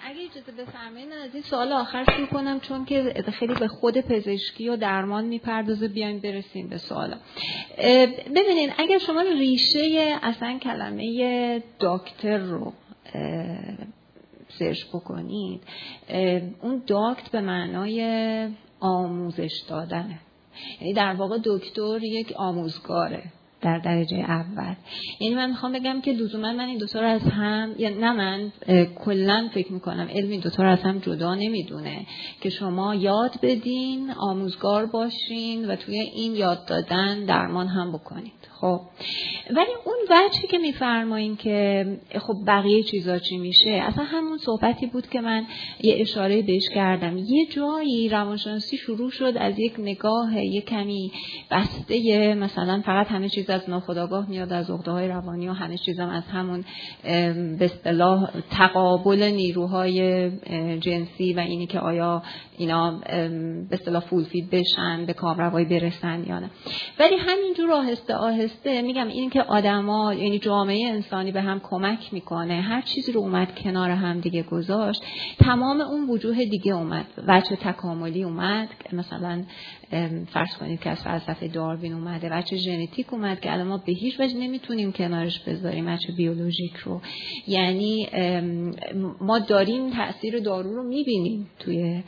اگه 0.05 0.21
اجازه 0.31 0.53
بفرمایید 0.53 1.13
از 1.13 1.35
این 1.35 1.43
سوال 1.43 1.73
آخر 1.73 2.05
شروع 2.17 2.27
کنم 2.27 2.61
چون 2.61 2.85
که 2.85 3.25
خیلی 3.39 3.55
به 3.55 3.69
خود 3.69 4.01
پزشکی 4.01 4.69
و 4.69 4.77
درمان 4.77 5.25
می‌پردازه. 5.25 5.89
بیایم 5.89 6.19
برسیم 6.19 6.69
به 6.69 6.79
سوالا. 6.79 7.17
ببینید 8.37 8.73
اگر 8.79 8.99
شما 8.99 9.21
ریشه 9.21 10.19
اصلا 10.23 10.59
کلمه 10.59 11.63
داکتر 11.79 12.39
رو 12.39 12.73
سرچ 14.49 14.85
بکنید 14.85 15.63
اون 16.63 16.83
داکت 16.87 17.31
به 17.31 17.41
معنای 17.41 18.49
آموزش 18.81 19.63
دادنه. 19.69 20.19
یعنی 20.81 20.93
در 20.95 21.15
واقع 21.15 21.39
دکتر 21.45 21.99
یک 22.03 22.33
آموزگاره. 22.37 23.23
در 23.63 23.79
درجه 23.79 24.17
اول. 24.17 24.75
یعنی 25.21 25.35
من 25.35 25.51
می‌خوام 25.51 25.73
بگم 25.73 26.01
که 26.01 26.13
لزوما 26.13 26.53
من 26.53 26.69
این 26.69 26.79
دوتا 26.79 27.01
رو 27.01 27.07
از 27.07 27.23
هم 27.23 27.75
یا 27.79 27.89
نه 27.89 28.13
من 28.13 28.53
کلا 29.05 29.49
فکر 29.55 29.73
می‌کنم 29.73 30.09
علم 30.15 30.31
این 30.31 30.41
دوتا 30.41 30.63
رو 30.63 30.69
از 30.69 30.83
هم 30.83 30.99
جدا 30.99 31.35
نمی‌دونه 31.35 32.07
که 32.41 32.51
شما 32.51 32.95
یاد 32.95 33.39
بدین 33.43 34.11
آموزگار 34.11 34.87
باشین 34.87 35.71
و 35.71 35.77
توی 35.77 35.99
این 35.99 36.37
یاد 36.37 36.67
دادن 36.67 37.25
درمان 37.25 37.67
هم 37.67 37.93
بکنید. 37.93 38.33
خب. 38.61 38.81
ولی 39.51 39.71
اون 39.85 39.97
وجهی 40.11 40.49
که 40.49 40.59
میفرمایین 40.59 41.37
که 41.37 41.87
خب 42.19 42.35
بقیه 42.47 42.83
چیزا 42.83 43.19
چی 43.19 43.39
میشه؟ 43.39 43.71
اصلا 43.71 44.05
همون 44.05 44.39
صحبتی 44.39 44.87
بود 44.87 45.09
که 45.09 45.21
من 45.21 45.47
یه 45.81 45.97
اشاره 46.01 46.43
بهش 46.43 46.69
کردم. 46.75 47.19
یه 47.19 47.47
جایی 47.47 48.09
روانشناسی 48.09 48.77
شروع 48.77 49.11
شد 49.11 49.35
از 49.37 49.59
یک 49.59 49.75
نگاه 49.79 50.45
یه 50.45 50.61
کمی 50.61 51.13
بسته 51.51 52.35
مثلا 52.35 52.83
فقط 52.87 53.07
همه 53.07 53.29
چیز 53.29 53.51
از 53.53 53.71
ناخودآگاه 53.71 54.29
میاد 54.29 54.53
از 54.53 54.71
عقده 54.71 54.91
های 54.91 55.09
روانی 55.09 55.49
و 55.49 55.53
همه 55.53 55.79
چیزم 55.79 56.09
از 56.09 56.23
همون 56.33 56.65
به 57.59 57.65
اصطلاح 57.65 58.31
تقابل 58.51 59.23
نیروهای 59.23 60.31
جنسی 60.79 61.33
و 61.33 61.41
اینی 61.41 61.67
که 61.67 61.81
آیا 61.81 62.23
اینا 62.57 62.91
به 63.01 63.69
اصطلاح 63.73 64.03
فولفید 64.03 64.51
بشن 64.51 65.07
به 65.07 65.13
کامروایی 65.13 65.67
برسن 65.67 66.25
یا 66.27 66.39
نه. 66.39 66.51
ولی 67.01 67.17
همینجور 67.17 67.73
آهسته 67.73 68.15
آهسته 68.15 68.83
میگم 68.83 69.09
این 69.09 69.31
که 69.31 69.43
آدما 69.43 70.15
یعنی 70.15 70.39
جامعه 70.39 70.89
انسانی 70.89 71.33
به 71.33 71.43
هم 71.43 71.61
کمک 71.61 72.15
می‌کنه 72.15 72.61
هر 72.61 72.83
چیزی 72.83 73.13
رو 73.13 73.21
اومد 73.21 73.55
کنار 73.55 73.91
هم 73.91 74.21
دیگه 74.21 74.43
گذاشت 74.43 75.03
تمام 75.39 75.81
اون 75.81 76.09
وجوه 76.09 76.45
دیگه 76.45 76.73
اومد 76.73 77.07
وجه 77.29 77.57
تکاملی 77.57 78.23
اومد 78.23 78.69
مثلا 78.93 79.45
فرض 80.33 80.57
کنید 80.61 80.81
که 80.81 80.91
از 80.91 81.03
فلسفه 81.03 81.49
داروین 81.49 81.93
اومده 81.93 82.29
بچه 82.29 82.57
ژنتیک 82.57 83.13
اومد 83.13 83.41
که 83.43 83.53
الان 83.53 83.67
ما 83.67 83.77
به 83.77 83.93
هیچ 83.93 84.21
وجه 84.21 84.37
نمی‌تونیم 84.37 84.93
کنارش 84.93 85.41
بذاریم 85.41 85.87
بچه 85.87 86.13
بیولوژیک 86.13 86.77
رو. 86.77 87.01
یعنی 87.47 88.09
ما 89.21 89.39
داریم 89.39 89.91
تاثیر 89.91 90.39
دارو 90.39 90.77
رو 90.77 90.83
می‌بینیم 90.83 91.51
توی 91.59 92.03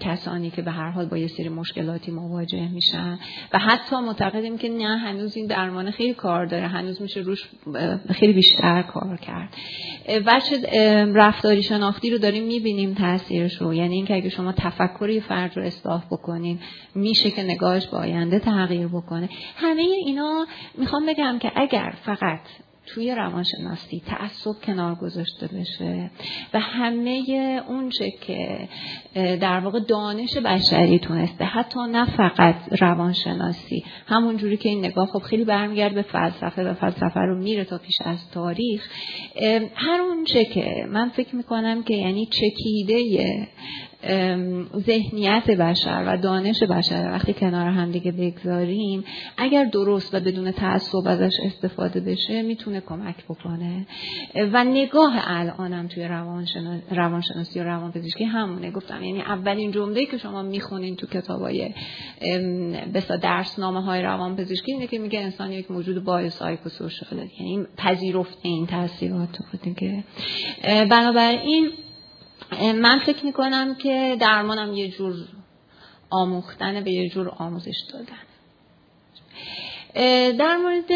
کسانی 0.00 0.50
که 0.50 0.62
به 0.62 0.70
هر 0.70 0.90
حال 0.90 1.06
با 1.06 1.18
یه 1.18 1.26
سری 1.26 1.48
مشکلاتی 1.48 2.10
مواجه 2.10 2.68
میشن. 2.68 3.18
و 3.52 3.58
حتی 3.58 3.96
معتقدیم 3.96 4.58
که 4.58 4.68
نه 4.68 4.98
هنوز 4.98 5.36
این 5.36 5.46
درمان 5.46 5.90
خیلی 5.90 6.14
کار 6.14 6.46
داره. 6.46 6.66
هنوز 6.66 7.02
میشه 7.02 7.20
روش 7.20 7.48
خیلی 8.10 8.32
بیشتر 8.32 8.82
کار 8.82 9.16
کرد. 9.16 9.54
بچه 10.26 10.56
رفتاری 11.14 11.62
شناختی 11.62 12.10
رو 12.10 12.18
داریم 12.18 12.44
می‌بینیم 12.44 12.94
تاثیرش 12.94 13.54
رو. 13.54 13.74
یعنی 13.74 13.94
اینکه 13.94 14.14
اگه 14.14 14.28
شما 14.28 14.52
تفکری 14.52 15.20
فرد 15.20 15.56
رو 15.56 15.62
اصلاح 15.62 16.04
بکنین 16.10 16.58
میشه 16.94 17.30
که 17.30 17.42
نگاهش 17.42 17.86
به 17.86 17.96
آینده 17.96 18.38
تغییر 18.38 18.86
بکنه. 18.86 19.28
همه 19.56 19.82
اینا 19.82 20.46
می‌خوام 20.78 21.06
بگم 21.06 21.38
که 21.38 21.52
اگر 21.54 21.94
فقط 22.04 22.40
توی 22.86 23.14
روانشناسی 23.14 24.02
تعصب 24.06 24.60
کنار 24.64 24.94
گذاشته 24.94 25.46
بشه 25.46 26.10
و 26.54 26.60
همه 26.60 27.24
اونچه 27.68 28.10
که 28.10 28.68
در 29.14 29.60
واقع 29.60 29.80
دانش 29.80 30.36
بشری 30.36 30.98
تونسته 30.98 31.44
حتی 31.44 31.80
نه 31.92 32.04
فقط 32.04 32.54
روانشناسی 32.80 33.84
همون 34.06 34.36
جوری 34.36 34.56
که 34.56 34.68
این 34.68 34.84
نگاه 34.84 35.06
خب 35.06 35.18
خیلی 35.18 35.44
برمیگرد 35.44 35.94
به 35.94 36.02
فلسفه 36.02 36.70
و 36.70 36.74
فلسفه 36.74 37.20
رو 37.20 37.38
میره 37.38 37.64
تا 37.64 37.78
پیش 37.78 37.96
از 38.04 38.30
تاریخ 38.30 38.88
هر 39.74 40.00
اونچه 40.00 40.44
که 40.44 40.86
من 40.88 41.08
فکر 41.08 41.36
می‌کنم 41.36 41.82
که 41.82 41.94
یعنی 41.94 42.26
چکیده 42.26 43.28
ذهنیت 44.86 45.50
بشر 45.50 46.04
و 46.06 46.16
دانش 46.16 46.62
بشر 46.62 47.10
وقتی 47.12 47.32
کنار 47.32 47.66
هم 47.66 47.90
دیگه 47.90 48.12
بگذاریم 48.12 49.04
اگر 49.36 49.64
درست 49.64 50.14
و 50.14 50.20
بدون 50.20 50.50
تعصب 50.50 51.06
ازش 51.06 51.32
استفاده 51.44 52.00
بشه 52.00 52.42
می‌تونه 52.42 52.80
کمک 52.80 53.24
بکنه. 53.24 53.86
و 54.52 54.64
نگاه 54.64 55.12
الانم 55.24 55.88
توی 55.88 56.08
روانشناسی 56.90 57.60
و 57.60 57.64
روانپزشکی 57.64 58.24
همونه. 58.24 58.70
گفتم 58.70 59.02
یعنی 59.02 59.20
اولین 59.20 59.72
جمله 59.72 60.06
که 60.06 60.18
شما 60.18 60.42
می‌خونین 60.42 60.96
تو 60.96 61.06
کتابای 61.06 61.74
بسا 62.94 63.16
درسنامه 63.16 63.82
های 63.82 64.02
روانپزشکی 64.02 64.72
اینه 64.72 64.86
که 64.86 64.98
میگه 64.98 65.20
انسان 65.20 65.52
یک 65.52 65.70
موجود 65.70 66.04
بایوسایکوسوشاله. 66.04 67.30
یعنی 67.40 67.66
پذیرفته 67.76 68.48
این 68.48 68.66
تاثیرات 68.66 69.38
که 69.76 70.04
بنابراین 70.90 71.70
من 72.58 72.98
فکر 73.06 73.26
می‌کنم 73.26 73.74
که 73.74 74.16
درمانم 74.20 74.74
یه 74.74 74.90
جور 74.90 75.14
آموختن 76.10 76.84
به 76.84 76.90
یه 76.90 77.08
جور 77.08 77.28
آموزش 77.28 77.76
دادن. 77.92 78.18
در 80.38 80.56
مورد 80.56 80.92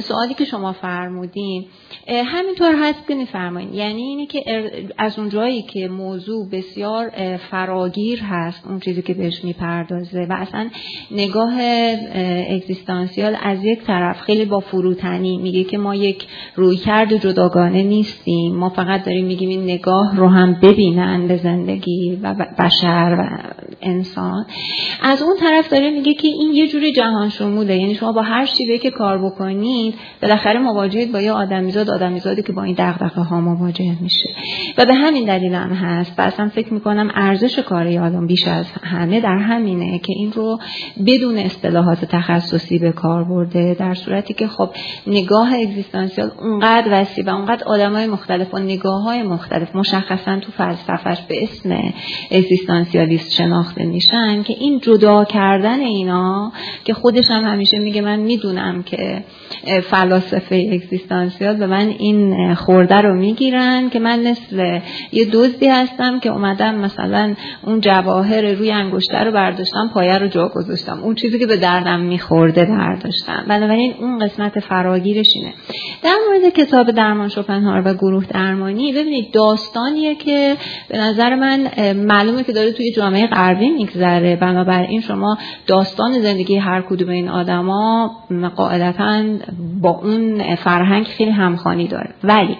سوالی 0.00 0.34
که 0.34 0.44
شما 0.44 0.72
فرمودین 0.72 1.64
همینطور 2.08 2.74
هست 2.82 3.08
که 3.08 3.14
میفرمایید 3.14 3.74
یعنی 3.74 4.02
اینی 4.02 4.26
که 4.26 4.42
از 4.98 5.18
اون 5.18 5.28
جایی 5.28 5.62
که 5.62 5.88
موضوع 5.88 6.48
بسیار 6.50 7.10
فراگیر 7.50 8.20
هست 8.22 8.66
اون 8.66 8.80
چیزی 8.80 9.02
که 9.02 9.14
بهش 9.14 9.44
می‌پردازه 9.44 10.26
و 10.30 10.32
اصلا 10.32 10.68
نگاه 11.10 11.54
اگزیستانسیال 12.50 13.36
از 13.42 13.64
یک 13.64 13.82
طرف 13.82 14.20
خیلی 14.20 14.44
با 14.44 14.60
فروتنی 14.60 15.38
میگه 15.38 15.64
که 15.64 15.78
ما 15.78 15.94
یک 15.94 16.26
رویکرد 16.56 17.16
جداگانه 17.16 17.82
نیستیم. 17.82 18.56
ما 18.56 18.68
فقط 18.68 19.04
داریم 19.04 19.26
میگیم 19.26 19.48
این 19.48 19.64
نگاه 19.64 20.16
رو 20.16 20.28
هم 20.28 20.54
ببینن 20.54 21.28
به 21.28 21.36
زندگی 21.36 22.18
و 22.22 22.34
بشر 22.58 23.16
و 23.18 23.38
انسان. 23.82 24.46
از 25.02 25.22
اون 25.22 25.36
طرف 25.36 25.68
داره 25.68 25.90
میگه 25.90 26.14
که 26.14 26.28
این 26.28 26.52
یه 26.52 26.68
جوری 26.68 26.92
جهان 26.92 27.28
شموله. 27.28 27.76
یعنی 27.76 27.94
شما 28.00 28.12
با 28.12 28.22
هر 28.22 28.44
شیوه 28.44 28.78
که 28.78 28.90
کار 28.90 29.18
بکنید 29.18 29.94
بالاخره 30.22 30.58
مواجهید 30.58 31.12
با 31.12 31.20
یه 31.20 31.32
آدمیزاد 31.32 31.90
آدمیزادی 31.90 32.42
که 32.42 32.52
با 32.52 32.62
این 32.62 32.74
دغدغه 32.78 33.20
ها 33.20 33.40
مواجه 33.40 33.96
میشه. 34.00 34.28
و 34.78 34.86
به 34.86 34.94
همین 34.94 35.24
دلیل 35.24 35.54
هم 35.54 35.72
هست. 35.72 36.12
و 36.18 36.22
اصلا 36.22 36.48
فکر 36.48 36.74
می‌کنم 36.74 37.10
ارزش 37.14 37.58
کار 37.58 37.86
یادم 37.86 38.26
بیش 38.26 38.48
از 38.48 38.66
همه 38.82 39.20
در 39.20 39.36
همینه 39.36 39.98
که 39.98 40.12
این 40.12 40.32
رو 40.32 40.58
بدون 41.06 41.38
اصطلاحات 41.38 42.04
تخصصی 42.04 42.78
به 42.78 42.92
کار 42.92 43.24
برده. 43.24 43.74
در 43.74 43.94
صورتی 43.94 44.34
که 44.34 44.48
خب 44.48 44.70
نگاه 45.06 45.54
اگزیستانسیال 45.54 46.30
اونقدر 46.38 46.88
وسیع 46.90 47.24
و 47.24 47.30
اونقدر 47.30 47.64
آدمای 47.64 48.06
مختلف 48.06 48.54
و 48.54 48.58
نگاه 48.58 49.02
های 49.02 49.22
مختلف 49.22 49.76
مشخصا 49.76 50.40
تو 50.40 50.52
فلسفهش 50.52 51.20
به 51.28 51.42
اسم 51.42 51.92
اگزیستانسیالیست 52.30 53.32
شناخته 53.32 53.84
میشن 53.84 54.42
که 54.42 54.54
این 54.60 54.80
جدا 54.80 55.24
کردن 55.24 55.80
اینا 55.80 56.52
که 56.84 56.94
خودش 56.94 57.30
هم 57.30 57.44
همیشه 57.44 57.78
میگه 57.90 58.02
من 58.02 58.18
می‌دونم 58.18 58.82
که 58.82 59.24
فلاسفه 59.82 60.70
اگزیستانسیال 60.72 61.56
به 61.56 61.66
من 61.66 61.88
این 61.98 62.54
خورده 62.54 62.94
رو 62.94 63.14
می‌گیرن 63.14 63.90
که 63.90 63.98
من 63.98 64.30
مثل 64.30 64.80
یه 65.12 65.24
دزدی 65.32 65.68
هستم 65.68 66.20
که 66.20 66.30
اومدم 66.30 66.74
مثلا 66.74 67.34
اون 67.66 67.80
جواهر 67.80 68.52
روی 68.52 68.72
انگشتر 68.72 69.24
رو 69.24 69.32
برداشتم 69.32 69.90
پایه 69.94 70.18
رو 70.18 70.28
جا 70.28 70.48
گذاشتم. 70.48 71.00
اون 71.02 71.14
چیزی 71.14 71.38
که 71.38 71.46
به 71.46 71.56
دردم 71.56 72.00
میخورده 72.00 72.64
برداشتم. 72.64 73.44
بنابراین 73.48 73.94
اون 74.00 74.18
قسمت 74.18 74.60
فراگیرش 74.60 75.28
اینه. 75.34 75.52
در 76.02 76.16
مورد 76.28 76.52
کتاب 76.52 76.90
درمان 76.90 77.28
شوپنهاور 77.28 77.82
و 77.90 77.94
گروه 77.94 78.24
درمانی 78.26 78.92
ببینید 78.92 79.32
داستانیه 79.32 80.14
که 80.14 80.56
به 80.88 80.98
نظر 80.98 81.34
من 81.34 81.68
معلومه 81.92 82.44
که 82.44 82.52
داره 82.52 82.72
توی 82.72 82.92
جامعه 82.92 83.26
غربی 83.26 83.70
میگذره. 83.70 84.36
بنابراین 84.36 85.00
شما 85.00 85.38
داستان 85.66 86.20
زندگی 86.20 86.56
هر 86.56 86.82
کدوم 86.82 87.08
این 87.08 87.28
آدما 87.28 87.79
قاعدتا 88.56 89.22
با 89.80 89.90
اون 89.90 90.54
فرهنگ 90.54 91.04
خیلی 91.04 91.30
همخوانی 91.30 91.88
داره. 91.88 92.14
ولی 92.24 92.56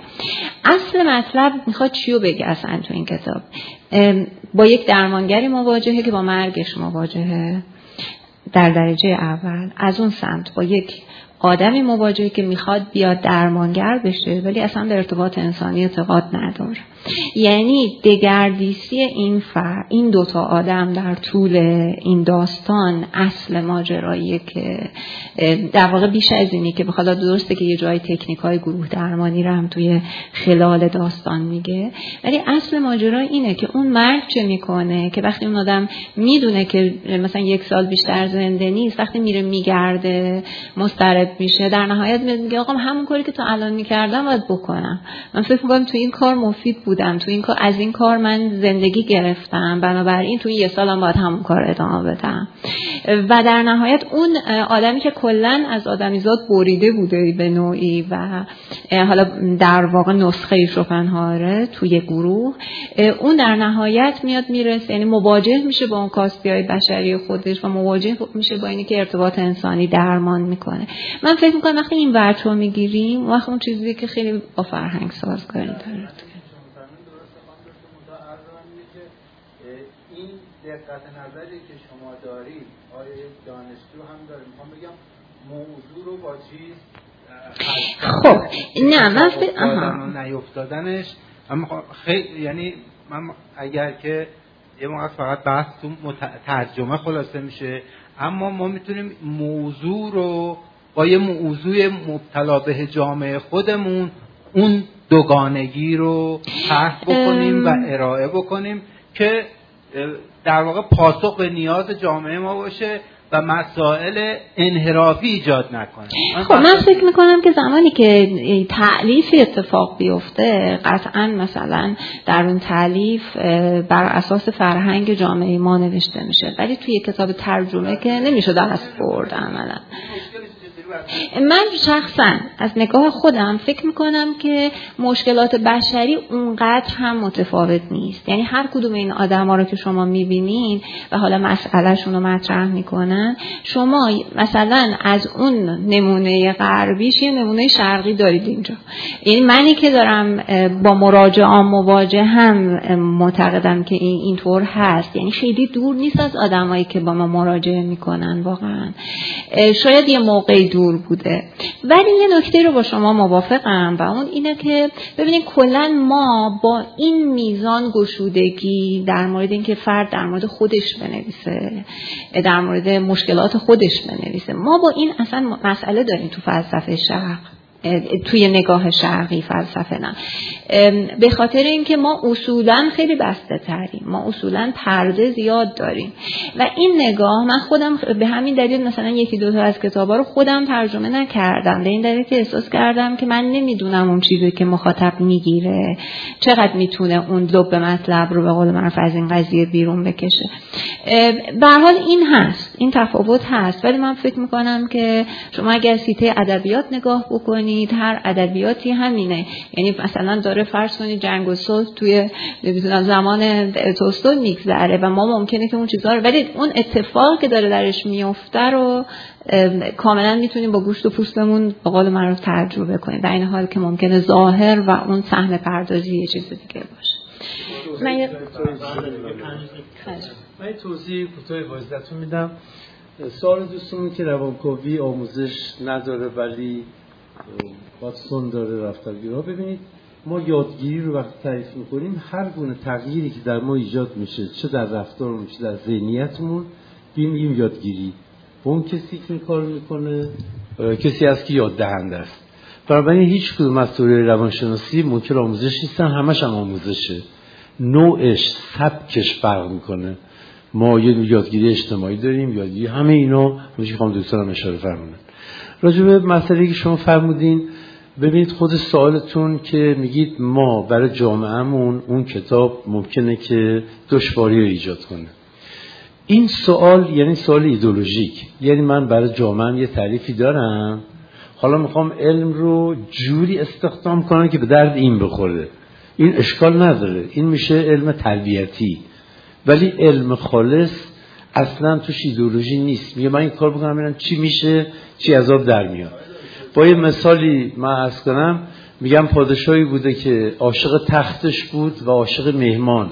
اصل 0.64 1.02
مطلب 1.06 1.52
می‌خواد 1.66 1.92
چیو 1.92 2.18
بگه 2.20 2.46
اصلا 2.46 2.80
تو 2.82 2.94
این 2.94 3.04
کتاب؟ 3.04 3.42
با 4.54 4.66
یک 4.66 4.86
درمانگری 4.86 5.48
مواجهه 5.48 6.02
که 6.02 6.10
با 6.10 6.22
مرگش 6.22 6.78
مواجهه. 6.78 7.62
در 8.52 8.70
درجه 8.70 9.08
اول 9.08 9.70
از 9.76 10.00
اون 10.00 10.10
سمت 10.10 10.54
با 10.54 10.62
یک 10.62 11.02
آدمی 11.38 11.82
مواجهه 11.82 12.28
که 12.28 12.42
می‌خواد 12.42 12.86
بیاد 12.92 13.20
درمانگر 13.20 14.00
بشه 14.04 14.42
ولی 14.44 14.60
اصلا 14.60 14.84
به 14.84 14.96
ارتباط 14.96 15.38
انسانی 15.38 15.82
اعتقاد 15.82 16.24
نداره. 16.32 16.76
یعنی 17.34 17.98
دگردیسی 18.04 18.96
این 18.96 19.40
فر 19.40 19.84
این 19.88 20.10
دوتا 20.10 20.44
آدم 20.44 20.92
در 20.92 21.14
طول 21.14 21.56
این 22.02 22.22
داستان 22.22 23.04
اصل 23.14 23.60
ماجرایی 23.60 24.38
که 24.38 24.90
در 25.72 25.86
واقع 25.86 26.06
بیش 26.06 26.32
از 26.32 26.52
اینی 26.52 26.72
که 26.72 26.84
بخواد 26.84 27.06
درسته 27.06 27.54
که 27.54 27.64
یه 27.64 27.76
جای 27.76 27.98
تکنیک 27.98 28.38
های 28.38 28.58
گروه 28.58 28.88
درمانی 28.88 29.42
رو 29.42 29.50
هم 29.50 29.68
توی 29.68 30.00
خلال 30.32 30.88
داستان 30.88 31.40
میگه 31.40 31.90
ولی 32.24 32.38
اصل 32.46 32.78
ماجرا 32.78 33.18
اینه 33.18 33.54
که 33.54 33.68
اون 33.74 33.86
مرد 33.86 34.22
چه 34.28 34.46
می‌کنه 34.46 35.10
که 35.10 35.22
وقتی 35.22 35.46
اون 35.46 35.56
آدم 35.56 35.88
می‌دونه 36.16 36.64
که 36.64 36.94
مثلا 37.22 37.42
یک 37.42 37.62
سال 37.64 37.86
بیشتر 37.86 38.26
زنده 38.26 38.70
نیست 38.70 39.00
وقتی 39.00 39.18
میره 39.18 39.42
میگرده 39.42 40.42
مسترب 40.76 41.30
میشه 41.38 41.68
در 41.68 41.86
نهایت 41.86 42.20
میگه 42.20 42.60
آقا 42.60 42.72
همون 42.72 43.06
کاری 43.06 43.22
که 43.22 43.32
تو 43.32 43.42
الان 43.46 43.72
می‌کردم 43.72 44.24
باید 44.24 44.44
بکنم. 44.48 45.00
من 45.34 45.42
فکر 45.42 45.62
می‌کنم 45.62 45.84
تو 45.84 45.98
این 45.98 46.10
کار 46.10 46.34
مفید 46.34 46.76
بودم. 46.90 47.18
تو 47.18 47.30
این 47.30 47.42
کار 47.42 47.56
از 47.60 47.78
این 47.78 47.92
کار 47.92 48.16
من 48.16 48.60
زندگی 48.60 49.02
گرفتم. 49.02 49.80
بنابراین 49.80 50.38
تو 50.38 50.50
یه 50.50 50.68
سالم 50.68 51.00
باید 51.00 51.16
همون 51.16 51.42
کار 51.42 51.64
ادامه 51.66 52.10
بدم. 52.10 52.48
و 53.28 53.42
در 53.42 53.62
نهایت 53.62 54.04
اون 54.12 54.36
آدمی 54.68 55.00
که 55.00 55.10
کلا 55.10 55.64
از 55.70 55.86
آدمیزاد 55.86 56.38
بریده 56.50 56.92
بوده 56.92 57.34
به 57.38 57.48
نوعی 57.48 58.06
و 58.10 58.44
حالا 58.90 59.24
در 59.58 59.86
واقع 59.86 60.12
نسخه 60.12 60.66
شوپنهاره 60.66 61.68
توی 61.72 62.00
گروه 62.00 62.54
اون 63.20 63.36
در 63.36 63.56
نهایت 63.56 64.20
میاد 64.24 64.44
می‌رسه. 64.48 64.92
یعنی 64.92 65.04
مواجه 65.04 65.62
میشه 65.66 65.86
با 65.86 65.98
اون 65.98 66.08
کاستی 66.08 66.50
های 66.50 66.62
بشری 66.62 67.16
خودش 67.16 67.64
و 67.64 67.68
مواجه 67.68 68.16
میشه 68.34 68.58
با 68.58 68.66
اینی 68.66 68.84
که 68.84 68.98
ارتباط 68.98 69.38
انسانی 69.38 69.86
درمان 69.86 70.40
می‌کنه. 70.40 70.86
من 71.22 71.36
فکر 71.36 71.54
می‌کنم 71.54 71.76
وقتی 71.76 71.94
این 71.94 72.12
ورچ 72.12 72.42
رو 72.42 72.54
می‌گیریم 72.54 73.30
وقت 73.30 73.48
اون 73.48 73.58
چیزی 73.58 73.94
که 73.94 74.06
خیلی 74.06 74.42
با 74.56 74.62
فرهنگ 74.62 75.10
سازگاری 75.10 75.66
داره. 75.66 76.08
دقت 80.70 81.02
نظری 81.18 81.58
که 81.68 81.74
شما 81.88 82.14
دارید 82.24 82.66
آیا 82.94 83.26
دانشجو 83.46 84.02
هم 84.08 84.26
دارید؟ 84.28 84.46
می‌خوام 84.46 84.70
بگم 84.70 84.94
موضوع 85.50 86.04
رو 86.04 86.16
با 86.16 86.36
چیز 86.36 86.74
خب 88.22 88.38
نه 88.90 89.08
من 89.08 89.28
فکر 89.28 89.64
نیفتادنش 90.22 91.06
خیلی 92.04 92.40
یعنی 92.40 92.74
من 93.10 93.30
اگر 93.56 93.92
که 93.92 94.28
یه 94.80 94.88
موقع 94.88 95.08
فقط 95.08 95.42
بحث 95.44 95.66
تو 95.82 96.12
ترجمه 96.46 96.96
خلاصه 96.96 97.40
میشه 97.40 97.82
اما 98.20 98.50
ما 98.50 98.68
می‌تونیم 98.68 99.16
موضوع 99.22 100.12
رو 100.12 100.58
با 100.94 101.06
یه 101.06 101.18
موضوع 101.18 101.88
مبتلا 101.88 102.58
به 102.58 102.86
جامعه 102.86 103.38
خودمون 103.38 104.10
اون 104.52 104.84
دوگانگی 105.08 105.96
رو 105.96 106.40
طرح 106.68 107.00
بکنیم 107.02 107.66
و 107.66 107.76
ارائه 107.86 108.28
بکنیم 108.28 108.82
که 109.14 109.46
در 110.44 110.62
واقع 110.62 110.82
پاسخ 110.82 111.36
به 111.36 111.50
نیاز 111.50 111.90
جامعه 111.90 112.38
ما 112.38 112.54
باشه 112.54 113.00
و 113.32 113.42
مسائل 113.42 114.36
انحرافی 114.56 115.28
ایجاد 115.28 115.76
نکنه. 115.76 116.08
خب 116.44 116.54
من 116.54 116.76
فکر 116.86 117.04
می‌کنم 117.04 117.40
که 117.40 117.52
زمانی 117.52 117.90
که 117.90 118.66
تعلیف 118.68 119.34
اتفاق 119.38 119.98
بیفته 119.98 120.78
قطعا 120.84 121.26
مثلا 121.26 121.94
در 122.26 122.46
اون 122.46 122.58
تعلیف 122.58 123.36
بر 123.88 124.04
اساس 124.04 124.48
فرهنگ 124.48 125.14
جامعه 125.14 125.58
ما 125.58 125.78
نوشته 125.78 126.22
میشه. 126.22 126.54
ولی 126.58 126.76
توی 126.76 127.00
کتاب 127.00 127.32
ترجمه 127.32 127.96
که 127.96 128.10
نمیشه 128.10 128.52
دست 128.52 128.96
برد 128.98 129.34
عملا. 129.34 129.76
من 131.40 131.62
شخصا 131.86 132.30
از 132.58 132.70
نگاه 132.76 133.10
خودم 133.10 133.60
فکر 133.66 133.86
می‌کنم 133.86 134.34
که 134.38 134.70
مشکلات 134.98 135.54
بشری 135.54 136.18
اونقدر 136.30 136.94
هم 136.96 137.20
متفاوت 137.20 137.80
نیست. 137.90 138.28
یعنی 138.28 138.42
هر 138.42 138.66
کدوم 138.74 138.92
این 138.92 139.12
آدم 139.12 139.46
ها 139.46 139.56
رو 139.56 139.64
که 139.64 139.76
شما 139.76 140.04
می‌بینین 140.04 140.80
و 141.12 141.18
حالا 141.18 141.38
مسئلهشون 141.38 142.14
رو 142.14 142.20
مطرح 142.20 142.66
می‌کنن 142.66 143.36
شما 143.62 144.10
مثلا 144.36 144.94
از 145.00 145.26
اون 145.26 145.54
نمونه 145.86 146.52
غربیش 146.52 147.22
یه 147.22 147.30
نمونه 147.30 147.68
شرقی 147.68 148.14
دارید 148.14 148.46
اینجا. 148.46 148.74
یعنی 149.26 149.40
منی 149.40 149.74
که 149.74 149.90
دارم 149.90 150.44
با 150.82 150.94
مراجعان 150.94 151.66
مواجه 151.66 152.24
هم 152.24 152.56
معتقدم 152.96 153.84
که 153.84 153.94
این 153.94 154.20
اینطور 154.20 154.62
هست. 154.62 155.16
یعنی 155.16 155.30
خیلی 155.30 155.66
دور 155.66 155.94
نیست 155.94 156.20
از 156.20 156.36
آدمایی 156.36 156.84
که 156.84 157.00
با 157.00 157.14
ما 157.14 157.26
مراجعه 157.26 157.82
می‌کنن 157.82 158.40
واقعا. 158.42 158.88
شاید 159.82 160.08
یه 160.08 160.18
موقعی 160.18 160.68
بوده. 161.08 161.42
ولی 161.84 162.10
یه 162.20 162.38
نکته 162.38 162.62
رو 162.62 162.72
با 162.72 162.82
شما 162.82 163.12
موافقم 163.12 163.96
و 164.00 164.02
اون 164.02 164.26
اینه 164.26 164.54
که 164.54 164.90
ببینید 165.18 165.44
کلا 165.44 165.88
ما 165.88 166.60
با 166.62 166.84
این 166.96 167.32
میزان 167.32 167.90
گشودگی 167.94 169.04
در 169.06 169.26
مورد 169.26 169.52
اینکه 169.52 169.74
فرد 169.74 170.10
در 170.10 170.26
مورد 170.26 170.46
خودش 170.46 170.94
بنویسه 170.94 171.84
در 172.44 172.60
مورد 172.60 172.88
مشکلات 172.88 173.58
خودش 173.58 174.02
بنویسه 174.02 174.52
ما 174.52 174.78
با 174.78 174.90
این 174.96 175.12
اصلا 175.18 175.58
مسئله 175.64 176.04
داریم 176.04 176.28
تو 176.28 176.40
فلسفه 176.40 176.96
شرق. 176.96 177.59
توی 178.24 178.48
نگاه 178.48 178.90
شرقی 178.90 179.42
فلسفه 179.42 179.98
نه. 179.98 180.14
به 181.20 181.30
خاطر 181.30 181.62
اینکه 181.62 181.96
ما 181.96 182.20
اصولا 182.24 182.88
خیلی 182.92 183.16
بسته 183.16 183.58
تریم. 183.66 184.02
ما 184.06 184.28
اصولا 184.28 184.72
پرده 184.74 185.30
زیاد 185.30 185.74
داریم. 185.74 186.12
و 186.58 186.66
این 186.76 186.92
نگاه 187.00 187.44
من 187.46 187.58
خودم 187.58 187.96
به 188.18 188.26
همین 188.26 188.54
دلیل 188.54 188.86
مثلا 188.86 189.08
یکی 189.08 189.38
دو 189.38 189.52
تا 189.52 189.62
از 189.62 189.78
کتابا 189.78 190.16
رو 190.16 190.24
خودم 190.24 190.64
ترجمه 190.64 191.08
نکردم. 191.08 191.84
به 191.84 191.90
این 191.90 192.00
دلیل 192.00 192.22
که 192.22 192.36
احساس 192.36 192.70
کردم 192.70 193.16
که 193.16 193.26
من 193.26 193.44
نمی‌دونم 193.44 194.10
اون 194.10 194.20
چیزی 194.20 194.50
که 194.50 194.64
مخاطب 194.64 195.20
می‌گیره. 195.20 195.96
چقدر 196.40 196.72
می‌تونه 196.72 197.30
اون 197.30 197.42
لب 197.42 197.74
مطلب 197.74 198.32
رو 198.32 198.42
به 198.42 198.52
قول 198.52 198.70
معروف 198.70 198.98
از 198.98 199.14
این 199.14 199.28
قضیه 199.28 199.66
بیرون 199.66 200.04
بکشه. 200.04 200.50
به 201.60 201.68
حال 201.68 201.94
این 202.08 202.26
هست. 202.26 202.74
این 202.78 202.90
تفاوت 202.90 203.44
هست. 203.50 203.84
ولی 203.84 203.98
من 203.98 204.14
فکر 204.14 204.38
می‌کنم 204.38 204.88
که 204.88 205.26
شما 205.52 205.70
اگر 205.70 205.96
سیته 205.96 206.34
ادبیات 206.36 206.84
نگاه 206.92 207.24
بکنید 207.30 207.69
هر 207.92 208.20
ادبیاتی 208.24 208.90
همینه. 208.90 209.46
یعنی 209.76 209.96
مثلا 210.04 210.40
داره 210.40 210.64
فرض 210.64 210.98
کنید 210.98 211.20
جنگ 211.20 211.48
و 211.48 211.54
صلح 211.54 211.88
توی 211.96 212.30
نمی‌دونم 212.64 213.02
زمان 213.02 213.72
توستون 213.72 214.38
میگذره 214.38 214.98
و 215.02 215.10
ما 215.10 215.38
ممکنه 215.38 215.68
که 215.68 215.76
اون 215.76 215.86
چیزها 215.86 216.14
رو 216.14 216.20
ولی 216.20 216.46
اون 216.54 216.68
اتفاق 216.76 217.40
که 217.40 217.48
داره 217.48 217.68
درش 217.68 218.06
میفته 218.06 218.70
رو 218.70 219.04
کاملا 219.96 220.34
می‌تونیم 220.34 220.72
با 220.72 220.80
گوشت 220.80 221.06
و 221.06 221.10
پوستمون 221.10 221.68
به 221.84 221.90
قول 221.90 222.08
من 222.08 222.28
رو 222.28 222.34
تجربه 222.34 222.98
کنیم 222.98 223.20
در 223.20 223.32
این 223.32 223.44
حال 223.44 223.66
که 223.66 223.80
ممکنه 223.80 224.20
ظاهر 224.20 224.80
و 224.80 224.90
اون 224.90 225.22
صحنه 225.22 225.58
پردازی 225.58 226.16
یه 226.16 226.26
چیز 226.26 226.48
دیگه 226.48 226.84
باشه. 226.96 227.16
من 228.04 228.18
یه 228.18 228.30
توضیح 230.82 231.26
کوتاه 231.26 231.62
بازدتون 231.62 232.18
میدم. 232.18 232.50
سوال 233.28 233.66
دوستمون 233.66 234.14
که 234.14 234.24
روانکاوی 234.24 234.98
آموزش 234.98 235.74
نداره 235.84 236.28
ولی 236.28 236.84
واتسون 238.00 238.50
داره 238.50 238.82
رفتارگیرها 238.82 239.42
ببینید 239.42 239.78
ما 240.26 240.40
یادگیری 240.40 241.00
رو 241.00 241.14
وقتی 241.14 241.34
تعریف 241.42 241.76
می‌کنیم 241.76 242.22
هر 242.30 242.48
گونه 242.48 242.74
تغییری 242.74 243.30
که 243.30 243.40
در 243.44 243.60
ما 243.60 243.74
ایجاد 243.74 244.16
میشه 244.16 244.48
چه 244.48 244.68
در 244.68 244.84
رفتارمون 244.84 245.46
چه 245.46 245.62
در 245.62 245.76
ذهنیتمون 245.76 246.64
میگیم 247.16 247.54
یادگیری. 247.54 248.12
اون 248.64 248.82
کسی 248.82 249.20
که 249.28 249.38
کار 249.38 249.62
می‌کنه 249.62 250.28
کسی 250.78 251.26
هست 251.26 251.46
که 251.46 251.54
یاد 251.54 251.76
دهنده 251.76 252.16
است. 252.16 252.44
بنابراین 252.88 253.28
هیچ 253.28 253.54
کدوم 253.54 253.76
از 253.76 254.00
روانشناسی 254.00 255.02
ممکن 255.02 255.36
آموزش 255.36 255.82
نیستن 255.82 256.06
همش 256.06 256.42
هم 256.42 256.50
آموزشه. 256.50 257.22
نوعش 257.80 258.56
سبکش 258.78 259.40
فرق 259.40 259.70
می‌کنه. 259.70 260.18
ما 260.74 261.00
یه 261.00 261.30
یادگیری 261.30 261.68
اجتماعی 261.68 262.16
داریم 262.16 262.58
یادگیری 262.58 262.86
همه 262.86 263.12
اینا 263.12 263.58
میشه 263.78 263.96
خواهم 263.96 264.12
دوستانم 264.12 264.50
اشاره 264.50 264.76
فرمونن 264.76 265.14
راجع 265.82 266.04
به 266.04 266.18
مسئله 266.18 266.66
که 266.66 266.74
شما 266.74 266.96
فرمودین 266.96 267.62
ببینید 268.22 268.52
خود 268.52 268.70
سوالتون 268.70 269.58
که 269.58 269.96
میگید 269.98 270.34
ما 270.38 270.82
برای 270.82 271.08
جامعهمون 271.08 272.02
اون 272.06 272.24
کتاب 272.24 272.82
ممکنه 272.86 273.36
که 273.36 273.82
دشواری 274.10 274.60
رو 274.60 274.66
ایجاد 274.66 275.04
کنه. 275.04 275.26
این 276.26 276.46
سوال 276.46 277.10
یعنی 277.16 277.34
سوال 277.34 277.62
ایدولوژیک. 277.62 278.46
یعنی 278.60 278.80
من 278.80 279.08
برای 279.08 279.28
جامعهم 279.28 279.78
یه 279.78 279.86
تعریفی 279.86 280.32
دارم. 280.32 281.02
حالا 281.56 281.78
می‌خوام 281.78 282.12
علم 282.20 282.52
رو 282.52 282.96
جوری 283.10 283.58
استخدام 283.58 284.22
کنم 284.22 284.48
که 284.48 284.58
به 284.58 284.66
درد 284.66 284.96
این 284.96 285.18
بخوره. 285.18 285.68
این 286.16 286.36
اشکال 286.36 286.82
نداره. 286.82 287.24
این 287.30 287.44
میشه 287.44 287.74
علم 287.74 288.12
تربیتی. 288.12 288.98
ولی 289.66 289.86
علم 289.86 290.34
خالص 290.34 291.09
اصلا 291.54 291.98
توش 291.98 292.24
ایدولوژی 292.24 292.78
نیست. 292.78 293.16
میگه 293.16 293.28
من 293.28 293.40
این 293.40 293.50
کار 293.50 293.70
بکنم 293.70 293.94
ببینم 293.96 294.14
چی 294.14 294.36
میشه 294.36 294.86
چی 295.18 295.34
عذاب 295.34 295.64
در 295.64 295.88
میاد. 295.88 296.12
با 296.74 296.86
یه 296.86 296.94
مثالی 296.94 297.72
من 297.76 298.00
از 298.00 298.24
کنم 298.24 298.62
میگم 299.00 299.26
پادشاهی 299.26 299.84
بوده 299.84 300.14
که 300.14 300.54
عاشق 300.58 301.04
تختش 301.08 301.64
بود 301.64 302.02
و 302.06 302.10
عاشق 302.10 302.56
مهمان 302.56 303.10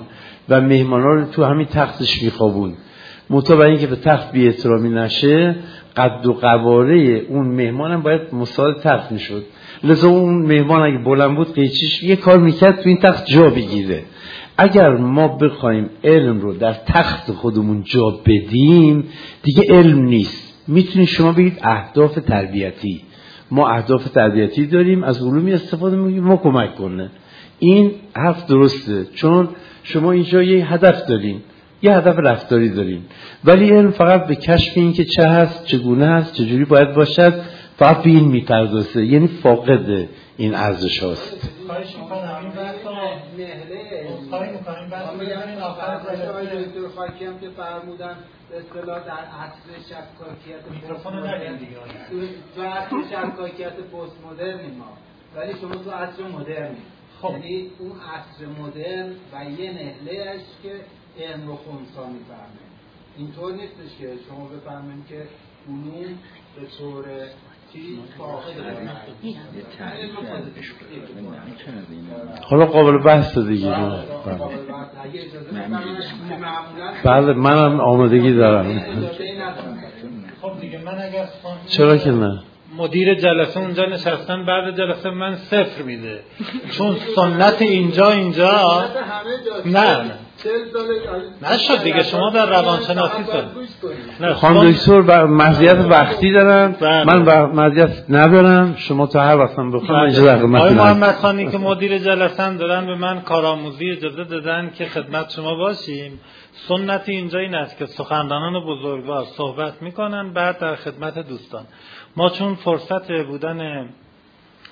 و 0.48 0.60
مهمان 0.60 1.02
رو 1.02 1.24
تو 1.24 1.44
همین 1.44 1.66
تختش 1.66 2.22
میخوابون 2.22 2.74
منتها 3.30 3.64
اینکه 3.64 3.86
به 3.86 3.96
تخت 3.96 4.32
بی 4.32 4.54
نشه 4.88 5.56
قد 5.96 6.26
و 6.26 6.32
قواره 6.32 6.96
اون 7.28 7.46
مهمان 7.46 7.92
هم 7.92 8.02
باید 8.02 8.20
مساعد 8.32 8.80
تخت 8.80 9.12
می‌شد. 9.12 9.44
لذا 9.84 10.08
اون 10.08 10.46
مهمان 10.46 10.82
اگه 10.82 11.04
بلند 11.04 11.36
بود 11.36 11.54
قیچیش 11.54 12.02
یه 12.02 12.16
کار 12.16 12.38
می‌کرد 12.38 12.80
تو 12.80 12.88
این 12.88 12.98
تخت 12.98 13.26
جا 13.26 13.50
بگیره. 13.50 14.02
اگر 14.58 14.90
ما 14.90 15.28
بخوایم 15.28 15.90
علم 16.04 16.40
رو 16.40 16.52
در 16.52 16.72
تخت 16.72 17.32
خودمون 17.32 17.82
جا 17.82 18.10
بدیم 18.26 19.04
دیگه 19.42 19.64
علم 19.68 20.02
نیست. 20.02 20.54
می‌تونید 20.68 21.08
شما 21.08 21.32
بگید 21.32 21.58
اهداف 21.62 22.14
تربیتی. 22.14 23.02
ما 23.50 23.68
اهداف 23.68 24.08
تربیتی 24.08 24.66
داریم 24.66 25.02
از 25.02 25.22
علومی 25.22 25.52
استفاده 25.52 25.96
میگیم 25.96 26.24
ما 26.24 26.36
کمک 26.36 26.74
کنه. 26.74 27.10
این 27.58 27.90
حرف 28.16 28.46
درسته 28.46 29.04
چون 29.14 29.48
شما 29.82 30.12
اینجا 30.12 30.42
یه 30.42 30.72
هدف 30.72 31.06
دارین 31.06 31.40
یه 31.82 31.96
هدف 31.96 32.18
رفتاری 32.18 32.68
دارین. 32.68 33.02
ولی 33.44 33.70
علم 33.70 33.90
فقط 33.90 34.26
به 34.26 34.34
کشف 34.34 34.72
این 34.76 34.92
که 34.92 35.04
چه 35.04 35.28
هست 35.28 35.66
چگونه 35.66 36.06
هست 36.06 36.34
چجوری 36.34 36.64
باید 36.64 36.94
باشد 36.94 37.40
فقط 37.76 38.02
به 38.02 38.10
این 38.10 38.28
می‌پردازه. 38.28 39.06
یعنی 39.06 39.26
فاقد 39.26 40.08
این 40.36 40.54
ارزش 40.54 40.98
هاست. 40.98 41.50
خاکی 46.96 47.24
هم 47.24 47.38
که 47.38 47.48
فرمودن 47.48 48.16
به 48.50 48.58
اصطلاح 48.58 49.04
در 49.04 49.12
عصر 49.12 49.68
شکاکیت 49.88 50.60
تو 52.54 52.62
عصر 52.62 52.96
شکاکیت 53.10 53.72
پست 53.72 54.24
مدرنی 54.26 54.76
ما. 54.76 54.96
ولی 55.36 55.54
شما 55.60 55.74
تو 55.74 55.90
عصر 55.90 56.22
مدرنی 56.22 56.82
خب. 57.20 57.30
یعنی 57.30 57.70
اون 57.78 57.92
عصر 57.92 58.46
مدرن 58.46 59.12
و 59.32 59.50
یه 59.50 59.72
نهلهش 59.72 60.42
که 60.62 60.80
علم 61.18 61.46
رو 61.46 61.56
خونسا 61.56 62.06
می‌فهمه. 62.06 62.68
اینطور 63.16 63.52
نیستش 63.52 63.98
که 63.98 64.12
شما 64.28 64.48
بفهمید 64.48 65.06
که 65.06 65.26
علوم 65.68 66.18
به 66.56 66.66
طور 66.78 67.04
حالا 72.42 72.66
قابل 72.66 72.98
بحث 72.98 73.38
دیگه. 73.38 73.76
بله 77.04 77.32
منم 77.32 77.80
آمادگی 77.80 78.32
دارم. 78.32 78.80
خب 80.42 80.60
دیگه 80.60 80.78
من 80.78 80.94
اگر 80.94 81.28
چرا 81.66 81.96
که 81.96 82.10
نه؟ 82.10 82.42
مدیر 82.78 83.14
جلسه 83.14 83.60
اونجا 83.60 83.86
نشستن 83.86 84.46
بعد 84.46 84.76
جلسه 84.76 85.10
من 85.10 85.36
صفر 85.36 85.82
میده. 85.82 86.20
چون 86.70 86.96
سنت 87.16 87.62
اینجا 87.62 88.10
اینجا. 88.10 88.84
نه 89.66 90.10
نشد 91.52 91.82
دیگه 91.82 92.02
شما 92.02 92.30
در 92.30 92.46
روانشناسی 92.46 93.22
نه 94.20 94.34
خانم 94.34 94.70
دکتر 94.70 95.24
مزیت 95.24 95.74
وقتی 95.74 96.32
دارن. 96.32 96.72
بله. 96.80 97.04
من 97.04 97.44
مزیت 97.44 98.04
ندارم. 98.08 98.74
شما 98.76 99.06
تا 99.06 99.20
هر 99.20 99.36
وقت 99.36 99.58
هم 99.58 99.70
بخونم 99.72 100.00
اینجا 100.00 100.24
در 100.24 100.42
آقای 100.42 100.74
محمد 100.74 101.14
خانی 101.14 101.50
که 101.50 101.58
مدیر 101.58 101.98
جلسه 101.98 102.56
دارن 102.56 102.86
به 102.86 102.94
من 102.94 103.20
کارآموزی 103.20 103.90
اجازه 103.90 104.24
دادن 104.24 104.70
که 104.78 104.84
خدمت 104.84 105.30
شما 105.30 105.54
باشیم. 105.54 106.20
سنت 106.68 107.02
اینجا 107.06 107.38
این 107.38 107.54
است 107.54 107.78
که 107.78 107.86
سخنرانان 107.86 108.64
بزرگوار 108.66 109.24
صحبت 109.24 109.82
می‌کنن 109.82 110.32
بعد 110.32 110.58
در 110.58 110.76
خدمت 110.76 111.28
دوستان. 111.28 111.64
ما 112.16 112.30
چون 112.30 112.54
فرصت 112.54 113.10
بودن 113.12 113.88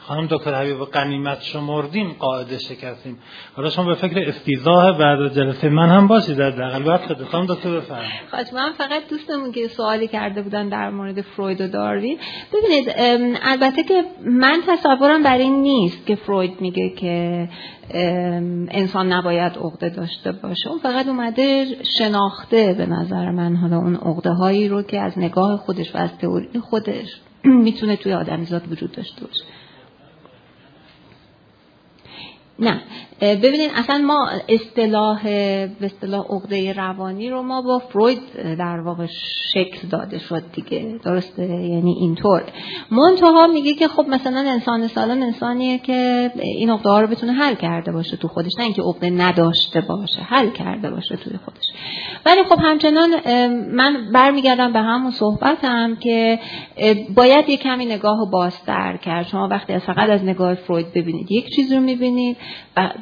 خانم 0.08 0.26
دکتر 0.30 0.54
حبیب 0.54 0.84
قنیمت 0.84 1.42
شمردیم 1.42 2.16
قاعده 2.18 2.58
شکستیم. 2.58 3.18
حالا 3.56 3.70
شما 3.70 3.84
به 3.84 3.94
فکر 3.94 4.28
استیزاه 4.28 4.98
بعد 4.98 5.34
جلسه 5.34 5.68
من 5.68 5.88
هم 5.88 6.06
باشید 6.06 6.36
در 6.36 6.50
دقل 6.50 6.86
وقت 6.86 7.24
خانم 7.24 7.46
دکتر 7.46 7.76
بفرمایید. 7.76 8.10
خواهش 8.30 8.52
من 8.52 8.72
فقط 8.72 9.08
دوستمون 9.10 9.52
که 9.52 9.68
سوالی 9.68 10.08
کرده 10.08 10.42
بودن 10.42 10.68
در 10.68 10.90
مورد 10.90 11.20
فروید 11.20 11.60
و 11.60 11.68
داروین. 11.68 12.18
ببینید 12.52 12.92
البته 13.42 13.82
که 13.82 14.04
من 14.24 14.62
تصورم 14.68 15.22
بر 15.22 15.38
این 15.38 15.62
نیست 15.62 16.06
که 16.06 16.16
فروید 16.16 16.60
میگه 16.60 16.88
که 16.88 17.48
انسان 18.70 19.12
نباید 19.12 19.52
عقده 19.58 19.88
داشته 19.88 20.32
باشه. 20.32 20.68
اون 20.68 20.78
فقط 20.78 21.06
اومده 21.06 21.66
شناخته 21.98 22.74
به 22.78 22.86
نظر 22.86 23.30
من 23.30 23.56
حالا 23.56 23.76
اون 23.76 23.96
عقده 23.96 24.30
هایی 24.30 24.68
رو 24.68 24.82
که 24.82 25.00
از 25.00 25.18
نگاه 25.18 25.56
خودش 25.56 25.94
و 25.94 25.98
از 25.98 26.18
تئوری 26.18 26.48
خودش 26.70 27.20
می‌تونه 27.44 27.96
توی 27.96 28.12
آدمیزاد 28.12 28.72
وجود 28.72 28.92
داشته 28.92 29.26
باشه. 29.26 29.44
نه 32.58 32.80
ببینید 33.20 33.70
اصلا 33.74 33.98
ما 33.98 34.28
اصطلاح 34.48 35.22
به 35.22 35.70
اصطلاح 35.82 36.24
عقده 36.30 36.72
روانی 36.72 37.30
رو 37.30 37.42
ما 37.42 37.62
با 37.62 37.78
فروید 37.78 38.18
در 38.58 38.80
واقع 38.80 39.06
شکل 39.52 39.88
داده 39.88 40.18
شد 40.18 40.42
دیگه. 40.52 40.98
درسته؟ 41.04 41.42
یعنی 41.42 41.96
اینطور. 42.00 42.42
منتها 42.90 43.46
میگه 43.46 43.72
که 43.74 43.88
خب 43.88 44.04
مثلا 44.08 44.38
انسان 44.38 44.88
سالم 44.88 45.22
انسانیه 45.22 45.78
که 45.78 46.30
این 46.36 46.70
عقده 46.70 47.00
رو 47.00 47.06
بتونه 47.06 47.32
حل 47.32 47.54
کرده 47.54 47.92
باشه 47.92 48.16
تو 48.16 48.28
خودش. 48.28 48.52
نه 48.58 48.64
اینکه 48.64 48.82
عقده 48.82 49.10
نداشته 49.10 49.80
باشه 49.80 50.20
حل 50.20 50.50
کرده 50.50 50.90
باشه 50.90 51.16
توی 51.16 51.36
خودش. 51.44 51.66
ولی 52.26 52.44
خب 52.44 52.58
همچنان 52.62 53.10
من 53.72 54.10
برمیگردم 54.12 54.72
به 54.72 54.80
همون 54.80 55.10
صحبتم 55.10 55.96
که 55.96 56.38
باید 57.14 57.48
یک 57.48 57.62
کمی 57.62 57.86
نگاه 57.86 58.30
بازتر 58.32 58.96
کرد. 58.96 59.26
شما 59.26 59.48
وقتی 59.48 59.78
فقط 59.78 60.10
از 60.10 60.24
نگاه 60.24 60.54
فروید 60.54 60.92
ببینید. 60.92 61.32
یک 61.32 61.54
چیز 61.56 61.72
رو 61.72 61.80
می‌بینید 61.80 62.36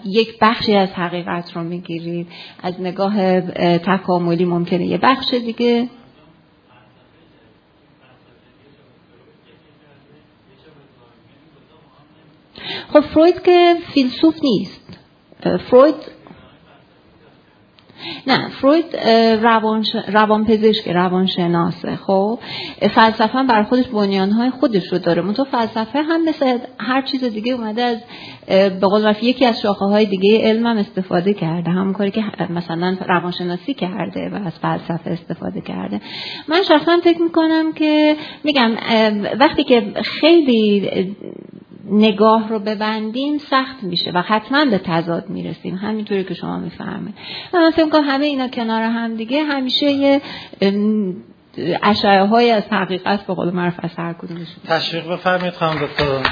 یک 0.04 0.38
بخشی 0.40 0.76
از 0.76 0.88
حقیقت 0.88 1.52
رو 1.56 1.62
می‌گیرید. 1.62 2.26
از 2.62 2.80
نگاه 2.80 3.40
تکاملی 3.78 4.44
ممکنه 4.44 4.86
یه 4.86 4.98
بخش 4.98 5.34
دیگه. 5.34 5.88
خب 12.92 13.00
فروید 13.00 13.42
که 13.42 13.74
فیلسوف 13.94 14.38
نیست. 14.42 14.98
فروید 15.70 15.94
نه 18.26 18.48
فروید 18.48 18.96
روان 19.42 19.84
روانپزشک 20.08 20.88
روانشناسه 20.88 21.96
خب. 21.96 22.38
فلسفه 22.94 23.42
بر 23.42 23.62
خودش 23.62 23.84
بنیانهای 23.86 24.50
خودش 24.50 24.92
رو 24.92 24.98
داره. 24.98 25.22
منتها 25.22 25.44
فلسفه 25.44 26.02
هم 26.02 26.24
مثل 26.24 26.58
هر 26.78 27.02
چیز 27.02 27.24
دیگه 27.24 27.52
اومده 27.52 27.82
از 27.82 27.98
به 28.80 28.86
قول 28.86 29.14
یکی 29.22 29.44
از 29.44 29.60
شاخه 29.60 29.84
های 29.84 30.06
دیگه 30.06 30.40
علم 30.42 30.66
هم 30.66 30.76
استفاده 30.76 31.34
کرده. 31.34 31.70
همون 31.70 31.92
کاری 31.92 32.10
که 32.10 32.24
مثلا 32.50 32.96
روانشناسی 33.08 33.74
کرده 33.74 34.28
و 34.28 34.34
از 34.46 34.52
فلسفه 34.62 35.10
استفاده 35.10 35.60
کرده. 35.60 36.00
من 36.48 36.62
شخصا 36.62 36.98
فکر 37.04 37.22
می‌کنم 37.22 37.72
که 37.72 38.16
میگم 38.44 38.70
وقتی 39.40 39.64
که 39.64 39.82
خیلی 40.04 40.90
نگاه 41.90 42.48
رو 42.48 42.58
ببندیم 42.58 43.38
سخت 43.38 43.82
میشه 43.82 44.10
و 44.14 44.22
حتما 44.22 44.64
به 44.64 44.78
تضاد 44.78 45.28
می‌رسیم. 45.28 45.74
همینطوری 45.74 46.24
که 46.24 46.34
شما 46.34 46.58
می‌فهمید 46.58 47.14
من 47.54 47.70
فکر 47.70 47.88
کنم 47.88 48.04
همه 48.04 48.26
اینا 48.26 48.48
کنار 48.48 48.82
هم 48.82 49.14
دیگه 49.14 49.44
همیشه 49.44 49.90
یه 49.90 50.20
اشعه 51.82 52.24
های 52.26 52.50
از 52.50 52.62
حقیقت 52.70 53.26
به 53.26 53.34
قول 53.34 53.50
معروف 53.50 53.74
از 53.78 53.90
هر 53.96 54.12
کدومشون. 54.12 54.64
تشویق 54.68 55.12
بفرمایید 55.12 55.54
خانم 55.54 55.86
دکتر. 55.86 56.30